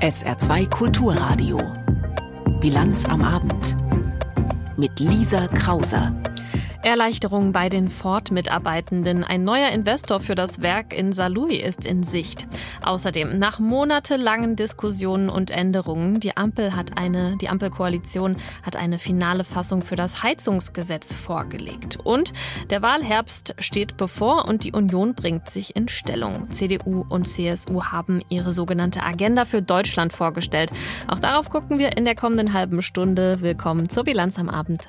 SR2 0.00 0.68
Kulturradio. 0.68 1.58
Bilanz 2.60 3.04
am 3.04 3.22
Abend. 3.22 3.76
Mit 4.76 4.98
Lisa 4.98 5.46
Krauser. 5.48 6.12
Erleichterung 6.82 7.52
bei 7.52 7.68
den 7.68 7.90
Ford-Mitarbeitenden. 7.90 9.22
Ein 9.22 9.44
neuer 9.44 9.68
Investor 9.68 10.18
für 10.18 10.34
das 10.34 10.62
Werk 10.62 10.94
in 10.94 11.12
Saarlouis 11.12 11.62
ist 11.62 11.84
in 11.84 12.02
Sicht. 12.02 12.46
Außerdem, 12.82 13.38
nach 13.38 13.58
monatelangen 13.58 14.56
Diskussionen 14.56 15.28
und 15.28 15.50
Änderungen, 15.50 16.20
die 16.20 16.38
Ampel 16.38 16.74
hat 16.74 16.96
eine, 16.96 17.36
die 17.36 17.50
Ampelkoalition 17.50 18.36
hat 18.62 18.76
eine 18.76 18.98
finale 18.98 19.44
Fassung 19.44 19.82
für 19.82 19.96
das 19.96 20.22
Heizungsgesetz 20.22 21.14
vorgelegt. 21.14 21.98
Und 22.02 22.32
der 22.70 22.80
Wahlherbst 22.80 23.56
steht 23.58 23.98
bevor 23.98 24.48
und 24.48 24.64
die 24.64 24.72
Union 24.72 25.14
bringt 25.14 25.50
sich 25.50 25.76
in 25.76 25.88
Stellung. 25.88 26.50
CDU 26.50 27.04
und 27.06 27.28
CSU 27.28 27.84
haben 27.84 28.22
ihre 28.30 28.54
sogenannte 28.54 29.02
Agenda 29.02 29.44
für 29.44 29.60
Deutschland 29.60 30.14
vorgestellt. 30.14 30.70
Auch 31.08 31.20
darauf 31.20 31.50
gucken 31.50 31.78
wir 31.78 31.98
in 31.98 32.06
der 32.06 32.14
kommenden 32.14 32.54
halben 32.54 32.80
Stunde. 32.80 33.42
Willkommen 33.42 33.90
zur 33.90 34.04
Bilanz 34.04 34.38
am 34.38 34.48
Abend. 34.48 34.88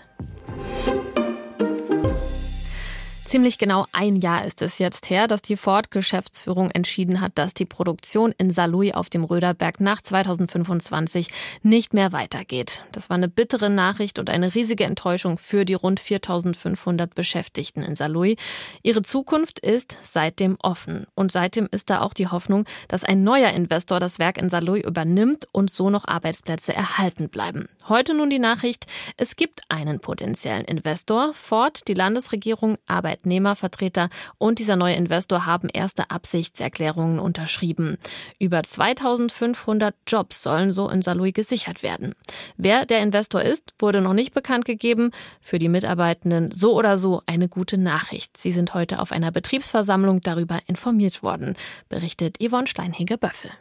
Ziemlich 3.31 3.57
genau 3.57 3.85
ein 3.93 4.17
Jahr 4.17 4.43
ist 4.43 4.61
es 4.61 4.77
jetzt 4.77 5.09
her, 5.09 5.25
dass 5.25 5.41
die 5.41 5.55
Ford-Geschäftsführung 5.55 6.69
entschieden 6.69 7.21
hat, 7.21 7.31
dass 7.35 7.53
die 7.53 7.65
Produktion 7.65 8.33
in 8.37 8.51
Saarlouis 8.51 8.93
auf 8.93 9.09
dem 9.09 9.23
Röderberg 9.23 9.79
nach 9.79 10.01
2025 10.01 11.29
nicht 11.63 11.93
mehr 11.93 12.11
weitergeht. 12.11 12.83
Das 12.91 13.09
war 13.09 13.15
eine 13.15 13.29
bittere 13.29 13.69
Nachricht 13.69 14.19
und 14.19 14.29
eine 14.29 14.53
riesige 14.53 14.83
Enttäuschung 14.83 15.37
für 15.37 15.63
die 15.63 15.75
rund 15.75 16.01
4500 16.01 17.15
Beschäftigten 17.15 17.83
in 17.83 17.95
Saarlouis. 17.95 18.35
Ihre 18.83 19.01
Zukunft 19.01 19.59
ist 19.59 19.95
seitdem 20.03 20.57
offen. 20.59 21.07
Und 21.15 21.31
seitdem 21.31 21.69
ist 21.71 21.89
da 21.89 22.01
auch 22.01 22.13
die 22.13 22.27
Hoffnung, 22.27 22.65
dass 22.89 23.05
ein 23.05 23.23
neuer 23.23 23.51
Investor 23.51 24.01
das 24.01 24.19
Werk 24.19 24.39
in 24.39 24.49
Saarlouis 24.49 24.83
übernimmt 24.83 25.47
und 25.53 25.71
so 25.71 25.89
noch 25.89 26.05
Arbeitsplätze 26.05 26.73
erhalten 26.73 27.29
bleiben. 27.29 27.69
Heute 27.87 28.13
nun 28.13 28.29
die 28.29 28.39
Nachricht, 28.39 28.87
es 29.15 29.37
gibt 29.37 29.61
einen 29.69 30.01
potenziellen 30.01 30.65
Investor. 30.65 31.33
Ford, 31.33 31.87
die 31.87 31.93
Landesregierung, 31.93 32.77
arbeitet 32.87 33.20
Arbeitnehmervertreter 33.21 34.09
und 34.37 34.59
dieser 34.59 34.75
neue 34.75 34.95
Investor 34.95 35.45
haben 35.45 35.69
erste 35.69 36.09
Absichtserklärungen 36.09 37.19
unterschrieben. 37.19 37.97
Über 38.39 38.63
2500 38.63 39.95
Jobs 40.07 40.41
sollen 40.41 40.73
so 40.73 40.89
in 40.89 41.01
Saarlouis 41.01 41.33
gesichert 41.33 41.83
werden. 41.83 42.15
Wer 42.57 42.85
der 42.85 43.01
Investor 43.01 43.41
ist, 43.41 43.73
wurde 43.79 44.01
noch 44.01 44.13
nicht 44.13 44.33
bekannt 44.33 44.65
gegeben. 44.65 45.11
Für 45.39 45.59
die 45.59 45.69
Mitarbeitenden 45.69 46.51
so 46.51 46.75
oder 46.75 46.97
so 46.97 47.21
eine 47.25 47.47
gute 47.47 47.77
Nachricht. 47.77 48.37
Sie 48.37 48.51
sind 48.51 48.73
heute 48.73 48.99
auf 48.99 49.11
einer 49.11 49.31
Betriebsversammlung 49.31 50.21
darüber 50.21 50.59
informiert 50.65 51.23
worden, 51.23 51.55
berichtet 51.89 52.37
Yvonne 52.41 52.67
Steinhege-Böffel. 52.67 53.51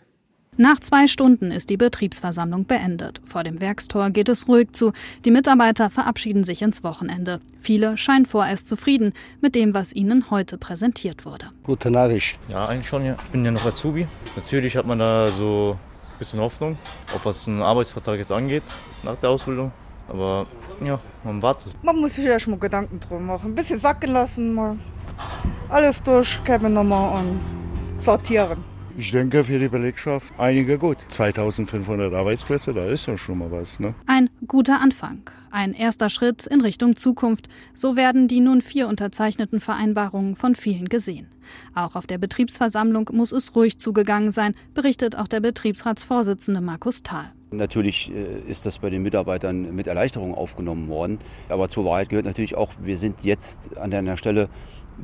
Nach 0.60 0.78
zwei 0.78 1.06
Stunden 1.06 1.52
ist 1.52 1.70
die 1.70 1.78
Betriebsversammlung 1.78 2.66
beendet. 2.66 3.22
Vor 3.24 3.44
dem 3.44 3.62
Werkstor 3.62 4.10
geht 4.10 4.28
es 4.28 4.46
ruhig 4.46 4.72
zu. 4.72 4.92
Die 5.24 5.30
Mitarbeiter 5.30 5.88
verabschieden 5.88 6.44
sich 6.44 6.60
ins 6.60 6.84
Wochenende. 6.84 7.40
Viele 7.62 7.96
scheinen 7.96 8.26
vorerst 8.26 8.66
zufrieden 8.66 9.14
mit 9.40 9.54
dem, 9.54 9.72
was 9.72 9.94
ihnen 9.94 10.30
heute 10.30 10.58
präsentiert 10.58 11.24
wurde. 11.24 11.46
Gute 11.62 11.90
Nachricht. 11.90 12.38
Ja, 12.50 12.66
eigentlich 12.66 12.88
schon. 12.88 13.06
Ja. 13.06 13.16
Ich 13.24 13.30
bin 13.30 13.42
ja 13.42 13.52
noch 13.52 13.64
Azubi. 13.64 14.06
Natürlich 14.36 14.76
hat 14.76 14.86
man 14.86 14.98
da 14.98 15.28
so 15.28 15.78
ein 16.12 16.18
bisschen 16.18 16.40
Hoffnung, 16.40 16.76
auch 17.16 17.24
was 17.24 17.48
einen 17.48 17.62
Arbeitsvertrag 17.62 18.18
jetzt 18.18 18.30
angeht, 18.30 18.64
nach 19.02 19.16
der 19.16 19.30
Ausbildung. 19.30 19.72
Aber 20.08 20.46
ja, 20.84 21.00
man 21.24 21.40
wartet. 21.40 21.72
Man 21.82 21.96
muss 21.96 22.16
sich 22.16 22.26
erst 22.26 22.48
mal 22.48 22.58
Gedanken 22.58 23.00
drum 23.00 23.24
machen. 23.24 23.52
Ein 23.52 23.54
bisschen 23.54 23.78
sacken 23.78 24.12
lassen, 24.12 24.52
mal 24.52 24.76
alles 25.70 26.02
durchkämmen 26.02 26.74
nochmal 26.74 27.18
und 27.18 27.40
sortieren. 28.02 28.69
Ich 28.96 29.12
denke 29.12 29.44
für 29.44 29.58
die 29.58 29.68
Belegschaft 29.68 30.32
einige 30.38 30.78
gut. 30.78 30.98
2500 31.08 32.12
Arbeitsplätze, 32.12 32.72
da 32.72 32.86
ist 32.86 33.06
ja 33.06 33.16
schon 33.16 33.38
mal 33.38 33.50
was. 33.50 33.80
Ne? 33.80 33.94
Ein 34.06 34.28
guter 34.46 34.80
Anfang. 34.80 35.22
Ein 35.50 35.72
erster 35.72 36.08
Schritt 36.08 36.46
in 36.46 36.60
Richtung 36.60 36.96
Zukunft. 36.96 37.48
So 37.72 37.96
werden 37.96 38.28
die 38.28 38.40
nun 38.40 38.62
vier 38.62 38.88
unterzeichneten 38.88 39.60
Vereinbarungen 39.60 40.36
von 40.36 40.54
vielen 40.54 40.88
gesehen. 40.88 41.28
Auch 41.74 41.96
auf 41.96 42.06
der 42.06 42.18
Betriebsversammlung 42.18 43.10
muss 43.12 43.32
es 43.32 43.54
ruhig 43.56 43.78
zugegangen 43.78 44.30
sein, 44.30 44.54
berichtet 44.74 45.16
auch 45.16 45.28
der 45.28 45.40
Betriebsratsvorsitzende 45.40 46.60
Markus 46.60 47.02
Thal. 47.02 47.32
Natürlich 47.52 48.12
äh, 48.12 48.40
ist 48.48 48.64
das 48.64 48.78
bei 48.78 48.90
den 48.90 49.02
Mitarbeitern 49.02 49.74
mit 49.74 49.88
Erleichterung 49.88 50.34
aufgenommen 50.34 50.88
worden. 50.88 51.18
Aber 51.48 51.68
zur 51.68 51.84
Wahrheit 51.84 52.08
gehört 52.08 52.26
natürlich 52.26 52.54
auch, 52.54 52.72
wir 52.80 52.96
sind 52.96 53.24
jetzt 53.24 53.76
an 53.76 53.92
einer 53.92 54.16
Stelle, 54.16 54.48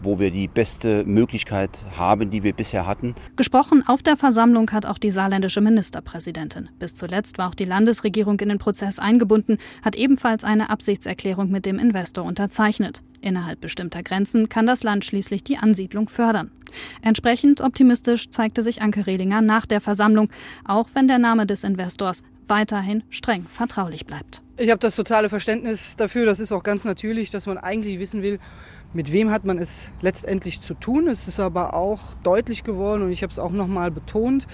wo 0.03 0.19
wir 0.19 0.31
die 0.31 0.49
beste 0.49 1.05
Möglichkeit 1.05 1.71
haben, 1.97 2.31
die 2.31 2.43
wir 2.43 2.53
bisher 2.53 2.87
hatten. 2.87 3.15
Gesprochen 3.37 3.83
auf 3.87 4.03
der 4.03 4.17
Versammlung 4.17 4.71
hat 4.71 4.87
auch 4.87 4.99
die 4.99 5.11
saarländische 5.11 5.61
Ministerpräsidentin. 5.61 6.69
Bis 6.79 6.95
zuletzt 6.95 7.39
war 7.39 7.49
auch 7.49 7.55
die 7.55 7.65
Landesregierung 7.65 8.39
in 8.41 8.49
den 8.49 8.59
Prozess 8.59 8.99
eingebunden, 8.99 9.59
hat 9.83 9.97
ebenfalls 9.97 10.45
eine 10.45 10.71
Absichtserklärung 10.71 11.51
mit 11.51 11.67
dem 11.67 11.79
Investor 11.79 12.25
unterzeichnet. 12.25 13.03
Innerhalb 13.21 13.61
bestimmter 13.61 14.03
Grenzen 14.03 14.49
kann 14.49 14.67
das 14.67 14.83
Land 14.83 15.05
schließlich 15.05 15.43
die 15.43 15.59
Ansiedlung 15.59 16.09
fördern. 16.09 16.51
Entsprechend 17.03 17.61
optimistisch 17.61 18.31
zeigte 18.31 18.63
sich 18.63 18.83
Anke 18.83 19.07
Rehlinger 19.07 19.41
nach 19.41 19.67
der 19.67 19.81
Versammlung, 19.81 20.29
auch 20.65 20.89
wenn 20.95 21.09
der 21.09 21.19
Name 21.19 21.47
des 21.47 21.65
Investors 21.65 22.23
weiterhin 22.49 23.03
streng 23.11 23.47
vertraulich 23.49 24.07
bleibt. 24.07 24.43
Ich 24.57 24.71
habe 24.71 24.79
das 24.79 24.97
totale 24.97 25.29
Verständnis 25.29 25.97
dafür. 25.97 26.27
Das 26.27 26.41
ist 26.41 26.53
auch 26.53 26.63
ganz 26.63 26.85
natürlich, 26.85 27.31
dass 27.31 27.47
man 27.47 27.59
eigentlich 27.59 27.99
wissen 27.99 28.23
will, 28.23 28.39
mit 28.97 29.13
wem 29.13 29.31
hat 29.31 29.45
man 29.45 29.59
es 29.59 29.91
letztendlich 30.01 30.63
zu 30.63 30.73
tun. 30.73 31.07
Es 31.07 31.29
ist 31.29 31.39
aber 31.39 31.75
auch 31.75 32.15
deutlich 32.23 32.65
geworden 32.65 33.03
und 33.03 33.13
ich 33.13 33.23
habe 33.23 33.31
es 33.31 33.39
auch 33.39 33.51
noch 33.51 33.67
mal 33.67 33.91
betont, 33.91 34.47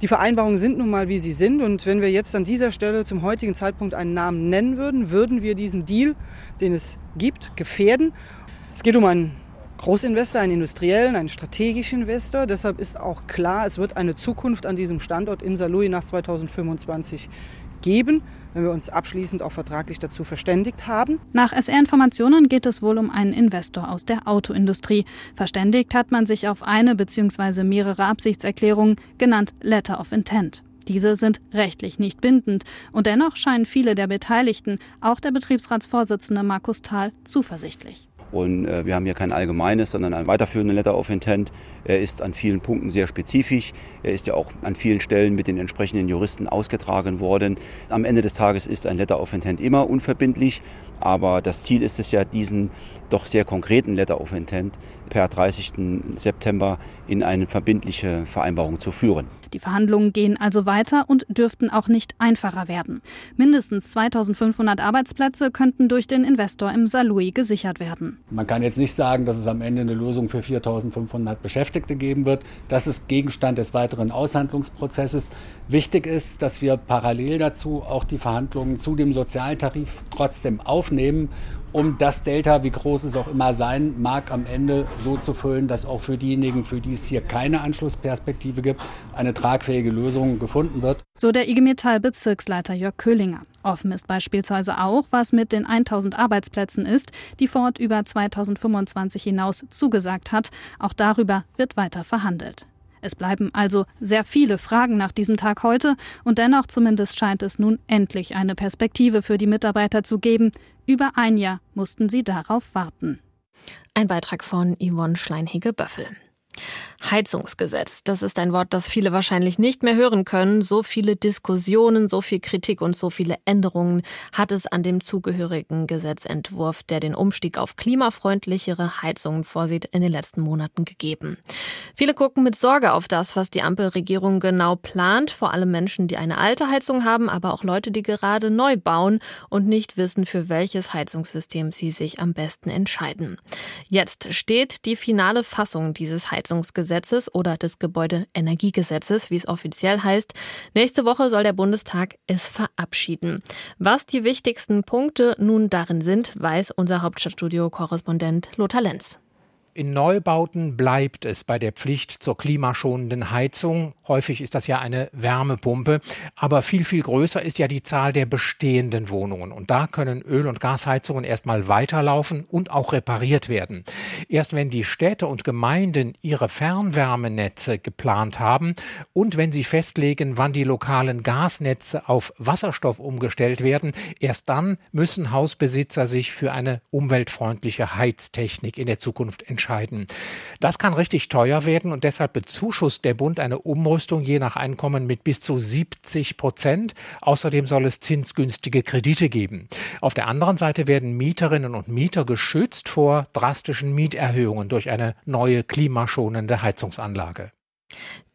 die 0.00 0.08
Vereinbarungen 0.08 0.56
sind 0.56 0.78
nun 0.78 0.88
mal, 0.88 1.08
wie 1.08 1.18
sie 1.18 1.32
sind. 1.32 1.60
Und 1.60 1.84
wenn 1.84 2.00
wir 2.00 2.10
jetzt 2.10 2.34
an 2.34 2.44
dieser 2.44 2.72
Stelle 2.72 3.04
zum 3.04 3.20
heutigen 3.20 3.54
Zeitpunkt 3.54 3.92
einen 3.92 4.14
Namen 4.14 4.48
nennen 4.48 4.78
würden, 4.78 5.10
würden 5.10 5.42
wir 5.42 5.54
diesen 5.54 5.84
Deal, 5.84 6.14
den 6.62 6.72
es 6.72 6.96
gibt, 7.18 7.54
gefährden. 7.58 8.14
Es 8.74 8.82
geht 8.82 8.96
um 8.96 9.04
einen 9.04 9.32
Großinvestor, 9.76 10.40
einen 10.40 10.54
industriellen, 10.54 11.14
einen 11.14 11.28
strategischen 11.28 12.00
Investor. 12.00 12.46
Deshalb 12.46 12.80
ist 12.80 12.98
auch 12.98 13.26
klar, 13.26 13.66
es 13.66 13.76
wird 13.76 13.98
eine 13.98 14.16
Zukunft 14.16 14.64
an 14.64 14.76
diesem 14.76 15.00
Standort 15.00 15.42
in 15.42 15.58
Saarlouis 15.58 15.90
nach 15.90 16.04
2025 16.04 17.28
geben 17.82 18.22
wenn 18.54 18.64
wir 18.64 18.70
uns 18.70 18.88
abschließend 18.88 19.42
auch 19.42 19.52
vertraglich 19.52 19.98
dazu 19.98 20.24
verständigt 20.24 20.86
haben. 20.86 21.20
Nach 21.32 21.52
SR-Informationen 21.52 22.48
geht 22.48 22.66
es 22.66 22.82
wohl 22.82 22.98
um 22.98 23.10
einen 23.10 23.32
Investor 23.32 23.90
aus 23.90 24.04
der 24.04 24.26
Autoindustrie. 24.26 25.04
Verständigt 25.34 25.94
hat 25.94 26.10
man 26.10 26.26
sich 26.26 26.48
auf 26.48 26.62
eine 26.62 26.94
bzw. 26.94 27.64
mehrere 27.64 28.04
Absichtserklärungen, 28.04 28.96
genannt 29.18 29.54
Letter 29.60 30.00
of 30.00 30.12
Intent. 30.12 30.62
Diese 30.88 31.14
sind 31.14 31.40
rechtlich 31.52 31.98
nicht 31.98 32.20
bindend 32.20 32.64
und 32.90 33.06
dennoch 33.06 33.36
scheinen 33.36 33.64
viele 33.66 33.94
der 33.94 34.08
Beteiligten, 34.08 34.78
auch 35.00 35.20
der 35.20 35.30
Betriebsratsvorsitzende 35.30 36.42
Markus 36.42 36.82
Thal, 36.82 37.12
zuversichtlich. 37.24 38.09
Und 38.32 38.66
äh, 38.66 38.86
wir 38.86 38.94
haben 38.94 39.04
hier 39.04 39.14
kein 39.14 39.32
allgemeines, 39.32 39.90
sondern 39.90 40.14
ein 40.14 40.26
weiterführenden 40.26 40.76
Letter 40.76 40.96
of 40.96 41.10
Intent. 41.10 41.52
Er 41.84 42.00
ist 42.00 42.22
an 42.22 42.34
vielen 42.34 42.60
Punkten 42.60 42.90
sehr 42.90 43.06
spezifisch. 43.06 43.72
Er 44.02 44.12
ist 44.12 44.26
ja 44.26 44.34
auch 44.34 44.50
an 44.62 44.74
vielen 44.74 45.00
Stellen 45.00 45.34
mit 45.34 45.46
den 45.46 45.58
entsprechenden 45.58 46.08
Juristen 46.08 46.48
ausgetragen 46.48 47.20
worden. 47.20 47.56
Am 47.88 48.04
Ende 48.04 48.20
des 48.20 48.34
Tages 48.34 48.66
ist 48.66 48.86
ein 48.86 48.98
Letter 48.98 49.20
of 49.20 49.32
Intent 49.32 49.60
immer 49.60 49.88
unverbindlich. 49.88 50.62
Aber 51.00 51.40
das 51.40 51.62
Ziel 51.62 51.82
ist 51.82 51.98
es 51.98 52.10
ja, 52.10 52.24
diesen 52.24 52.70
doch 53.08 53.24
sehr 53.24 53.44
konkreten 53.44 53.94
Letter 53.94 54.20
of 54.20 54.32
Intent 54.32 54.78
per 55.08 55.28
30. 55.28 55.72
September 56.16 56.78
in 57.08 57.22
eine 57.22 57.46
verbindliche 57.46 58.26
Vereinbarung 58.26 58.78
zu 58.78 58.92
führen. 58.92 59.26
Die 59.52 59.58
Verhandlungen 59.58 60.12
gehen 60.12 60.36
also 60.36 60.66
weiter 60.66 61.06
und 61.08 61.26
dürften 61.28 61.70
auch 61.70 61.88
nicht 61.88 62.14
einfacher 62.18 62.68
werden. 62.68 63.02
Mindestens 63.36 63.90
2500 63.90 64.80
Arbeitsplätze 64.80 65.50
könnten 65.50 65.88
durch 65.88 66.06
den 66.06 66.22
Investor 66.22 66.70
im 66.70 66.86
Saarlouis 66.86 67.34
gesichert 67.34 67.80
werden. 67.80 68.18
Man 68.28 68.46
kann 68.46 68.62
jetzt 68.62 68.78
nicht 68.78 68.94
sagen, 68.94 69.24
dass 69.24 69.36
es 69.36 69.48
am 69.48 69.60
Ende 69.60 69.80
eine 69.80 69.94
Lösung 69.94 70.28
für 70.28 70.42
4500 70.42 71.42
Beschäftigte 71.42 71.96
geben 71.96 72.26
wird. 72.26 72.42
Das 72.68 72.86
ist 72.86 73.08
Gegenstand 73.08 73.58
des 73.58 73.74
weiteren 73.74 74.12
Aushandlungsprozesses. 74.12 75.30
Wichtig 75.66 76.06
ist, 76.06 76.40
dass 76.40 76.62
wir 76.62 76.76
parallel 76.76 77.38
dazu 77.38 77.82
auch 77.82 78.04
die 78.04 78.18
Verhandlungen 78.18 78.78
zu 78.78 78.94
dem 78.94 79.12
Sozialtarif 79.12 80.04
trotzdem 80.10 80.60
aufnehmen 80.60 81.30
um 81.72 81.98
das 81.98 82.22
Delta, 82.22 82.62
wie 82.62 82.70
groß 82.70 83.04
es 83.04 83.16
auch 83.16 83.28
immer 83.28 83.54
sein 83.54 84.00
mag, 84.00 84.30
am 84.30 84.46
Ende 84.46 84.86
so 84.98 85.16
zu 85.16 85.34
füllen, 85.34 85.68
dass 85.68 85.86
auch 85.86 86.00
für 86.00 86.16
diejenigen, 86.16 86.64
für 86.64 86.80
die 86.80 86.92
es 86.92 87.04
hier 87.04 87.20
keine 87.20 87.60
Anschlussperspektive 87.60 88.62
gibt, 88.62 88.80
eine 89.14 89.34
tragfähige 89.34 89.90
Lösung 89.90 90.38
gefunden 90.38 90.82
wird. 90.82 90.98
So 91.16 91.32
der 91.32 91.48
IG 91.48 91.60
Metall 91.60 92.00
Bezirksleiter 92.00 92.74
Jörg 92.74 92.96
Köhlinger. 92.96 93.42
Offen 93.62 93.92
ist 93.92 94.06
beispielsweise 94.06 94.78
auch, 94.78 95.04
was 95.10 95.32
mit 95.32 95.52
den 95.52 95.66
1000 95.66 96.18
Arbeitsplätzen 96.18 96.86
ist, 96.86 97.12
die 97.40 97.48
Ford 97.48 97.78
über 97.78 98.04
2025 98.04 99.22
hinaus 99.22 99.64
zugesagt 99.68 100.32
hat. 100.32 100.48
Auch 100.78 100.94
darüber 100.94 101.44
wird 101.56 101.76
weiter 101.76 102.04
verhandelt. 102.04 102.66
Es 103.00 103.16
bleiben 103.16 103.50
also 103.52 103.86
sehr 104.00 104.24
viele 104.24 104.58
Fragen 104.58 104.96
nach 104.96 105.12
diesem 105.12 105.36
Tag 105.36 105.62
heute 105.62 105.96
und 106.24 106.38
dennoch 106.38 106.66
zumindest 106.66 107.18
scheint 107.18 107.42
es 107.42 107.58
nun 107.58 107.78
endlich 107.86 108.36
eine 108.36 108.54
Perspektive 108.54 109.22
für 109.22 109.38
die 109.38 109.46
Mitarbeiter 109.46 110.02
zu 110.02 110.18
geben. 110.18 110.52
Über 110.86 111.12
ein 111.14 111.38
Jahr 111.38 111.60
mussten 111.74 112.08
sie 112.08 112.24
darauf 112.24 112.74
warten. 112.74 113.20
Ein 113.94 114.08
Beitrag 114.08 114.44
von 114.44 114.76
Yvonne 114.80 115.16
Schleinhege-Böffel. 115.16 116.06
Heizungsgesetz. 117.02 118.04
Das 118.04 118.22
ist 118.22 118.38
ein 118.38 118.52
Wort, 118.52 118.68
das 118.70 118.88
viele 118.88 119.12
wahrscheinlich 119.12 119.58
nicht 119.58 119.82
mehr 119.82 119.96
hören 119.96 120.24
können. 120.24 120.60
So 120.60 120.82
viele 120.82 121.16
Diskussionen, 121.16 122.08
so 122.08 122.20
viel 122.20 122.40
Kritik 122.40 122.82
und 122.82 122.94
so 122.94 123.08
viele 123.08 123.36
Änderungen 123.46 124.02
hat 124.32 124.52
es 124.52 124.66
an 124.66 124.82
dem 124.82 125.00
zugehörigen 125.00 125.86
Gesetzentwurf, 125.86 126.82
der 126.82 127.00
den 127.00 127.14
Umstieg 127.14 127.56
auf 127.56 127.76
klimafreundlichere 127.76 129.02
Heizungen 129.02 129.44
vorsieht, 129.44 129.86
in 129.86 130.02
den 130.02 130.12
letzten 130.12 130.42
Monaten 130.42 130.84
gegeben. 130.84 131.38
Viele 131.94 132.12
gucken 132.12 132.44
mit 132.44 132.54
Sorge 132.54 132.92
auf 132.92 133.08
das, 133.08 133.34
was 133.34 133.50
die 133.50 133.62
Ampelregierung 133.62 134.38
genau 134.38 134.76
plant. 134.76 135.30
Vor 135.30 135.54
allem 135.54 135.70
Menschen, 135.70 136.06
die 136.06 136.18
eine 136.18 136.36
alte 136.36 136.70
Heizung 136.70 137.04
haben, 137.04 137.30
aber 137.30 137.54
auch 137.54 137.64
Leute, 137.64 137.90
die 137.90 138.02
gerade 138.02 138.50
neu 138.50 138.76
bauen 138.76 139.20
und 139.48 139.66
nicht 139.66 139.96
wissen, 139.96 140.26
für 140.26 140.48
welches 140.48 140.92
Heizungssystem 140.92 141.72
sie 141.72 141.92
sich 141.92 142.20
am 142.20 142.34
besten 142.34 142.68
entscheiden. 142.68 143.38
Jetzt 143.88 144.34
steht 144.34 144.84
die 144.84 144.96
finale 144.96 145.44
Fassung 145.44 145.94
dieses 145.94 146.30
Heizungsgesetzes 146.30 146.89
oder 147.32 147.56
des 147.56 147.78
Gebäudeenergiegesetzes, 147.78 149.30
wie 149.30 149.36
es 149.36 149.48
offiziell 149.48 150.00
heißt. 150.02 150.32
Nächste 150.74 151.04
Woche 151.04 151.30
soll 151.30 151.42
der 151.42 151.52
Bundestag 151.52 152.16
es 152.26 152.48
verabschieden. 152.48 153.42
Was 153.78 154.06
die 154.06 154.24
wichtigsten 154.24 154.82
Punkte 154.82 155.34
nun 155.38 155.70
darin 155.70 156.00
sind, 156.00 156.32
weiß 156.40 156.72
unser 156.72 157.02
Hauptstadtstudio-Korrespondent 157.02 158.48
Lothar 158.56 158.82
Lenz. 158.82 159.18
In 159.72 159.92
Neubauten 159.92 160.76
bleibt 160.76 161.24
es 161.24 161.44
bei 161.44 161.56
der 161.60 161.70
Pflicht 161.70 162.10
zur 162.10 162.36
klimaschonenden 162.36 163.30
Heizung. 163.30 163.94
Häufig 164.08 164.40
ist 164.40 164.56
das 164.56 164.66
ja 164.66 164.80
eine 164.80 165.08
Wärmepumpe. 165.12 166.00
Aber 166.34 166.62
viel, 166.62 166.82
viel 166.84 167.02
größer 167.02 167.40
ist 167.40 167.60
ja 167.60 167.68
die 167.68 167.84
Zahl 167.84 168.12
der 168.12 168.26
bestehenden 168.26 169.10
Wohnungen. 169.10 169.52
Und 169.52 169.70
da 169.70 169.86
können 169.86 170.22
Öl- 170.22 170.48
und 170.48 170.58
Gasheizungen 170.58 171.22
erstmal 171.22 171.68
weiterlaufen 171.68 172.42
und 172.50 172.72
auch 172.72 172.92
repariert 172.92 173.48
werden. 173.48 173.84
Erst 174.28 174.54
wenn 174.54 174.70
die 174.70 174.82
Städte 174.82 175.28
und 175.28 175.44
Gemeinden 175.44 176.14
ihre 176.20 176.48
Fernwärmenetze 176.48 177.78
geplant 177.78 178.40
haben 178.40 178.74
und 179.12 179.36
wenn 179.36 179.52
sie 179.52 179.62
festlegen, 179.62 180.36
wann 180.36 180.52
die 180.52 180.64
lokalen 180.64 181.22
Gasnetze 181.22 182.08
auf 182.08 182.32
Wasserstoff 182.38 182.98
umgestellt 182.98 183.62
werden, 183.62 183.92
erst 184.18 184.48
dann 184.48 184.78
müssen 184.90 185.30
Hausbesitzer 185.30 186.08
sich 186.08 186.32
für 186.32 186.50
eine 186.50 186.80
umweltfreundliche 186.90 187.94
Heiztechnik 187.94 188.76
in 188.76 188.86
der 188.86 188.98
Zukunft 188.98 189.44
entscheiden 189.44 189.59
entscheiden. 189.60 190.06
Das 190.58 190.78
kann 190.78 190.94
richtig 190.94 191.28
teuer 191.28 191.66
werden 191.66 191.92
und 191.92 192.04
deshalb 192.04 192.32
bezuschusst 192.32 193.04
der 193.04 193.14
Bund 193.14 193.38
eine 193.38 193.58
Umrüstung 193.58 194.22
je 194.22 194.38
nach 194.38 194.56
Einkommen 194.56 195.06
mit 195.06 195.22
bis 195.22 195.40
zu 195.40 195.58
70 195.58 196.38
Prozent. 196.38 196.94
Außerdem 197.20 197.66
soll 197.66 197.84
es 197.84 198.00
zinsgünstige 198.00 198.82
Kredite 198.82 199.28
geben. 199.28 199.68
Auf 200.00 200.14
der 200.14 200.28
anderen 200.28 200.56
Seite 200.56 200.86
werden 200.86 201.16
Mieterinnen 201.16 201.74
und 201.74 201.88
Mieter 201.88 202.24
geschützt 202.24 202.88
vor 202.88 203.24
drastischen 203.34 203.94
Mieterhöhungen 203.94 204.68
durch 204.70 204.88
eine 204.88 205.14
neue 205.26 205.62
klimaschonende 205.62 206.62
Heizungsanlage. 206.62 207.52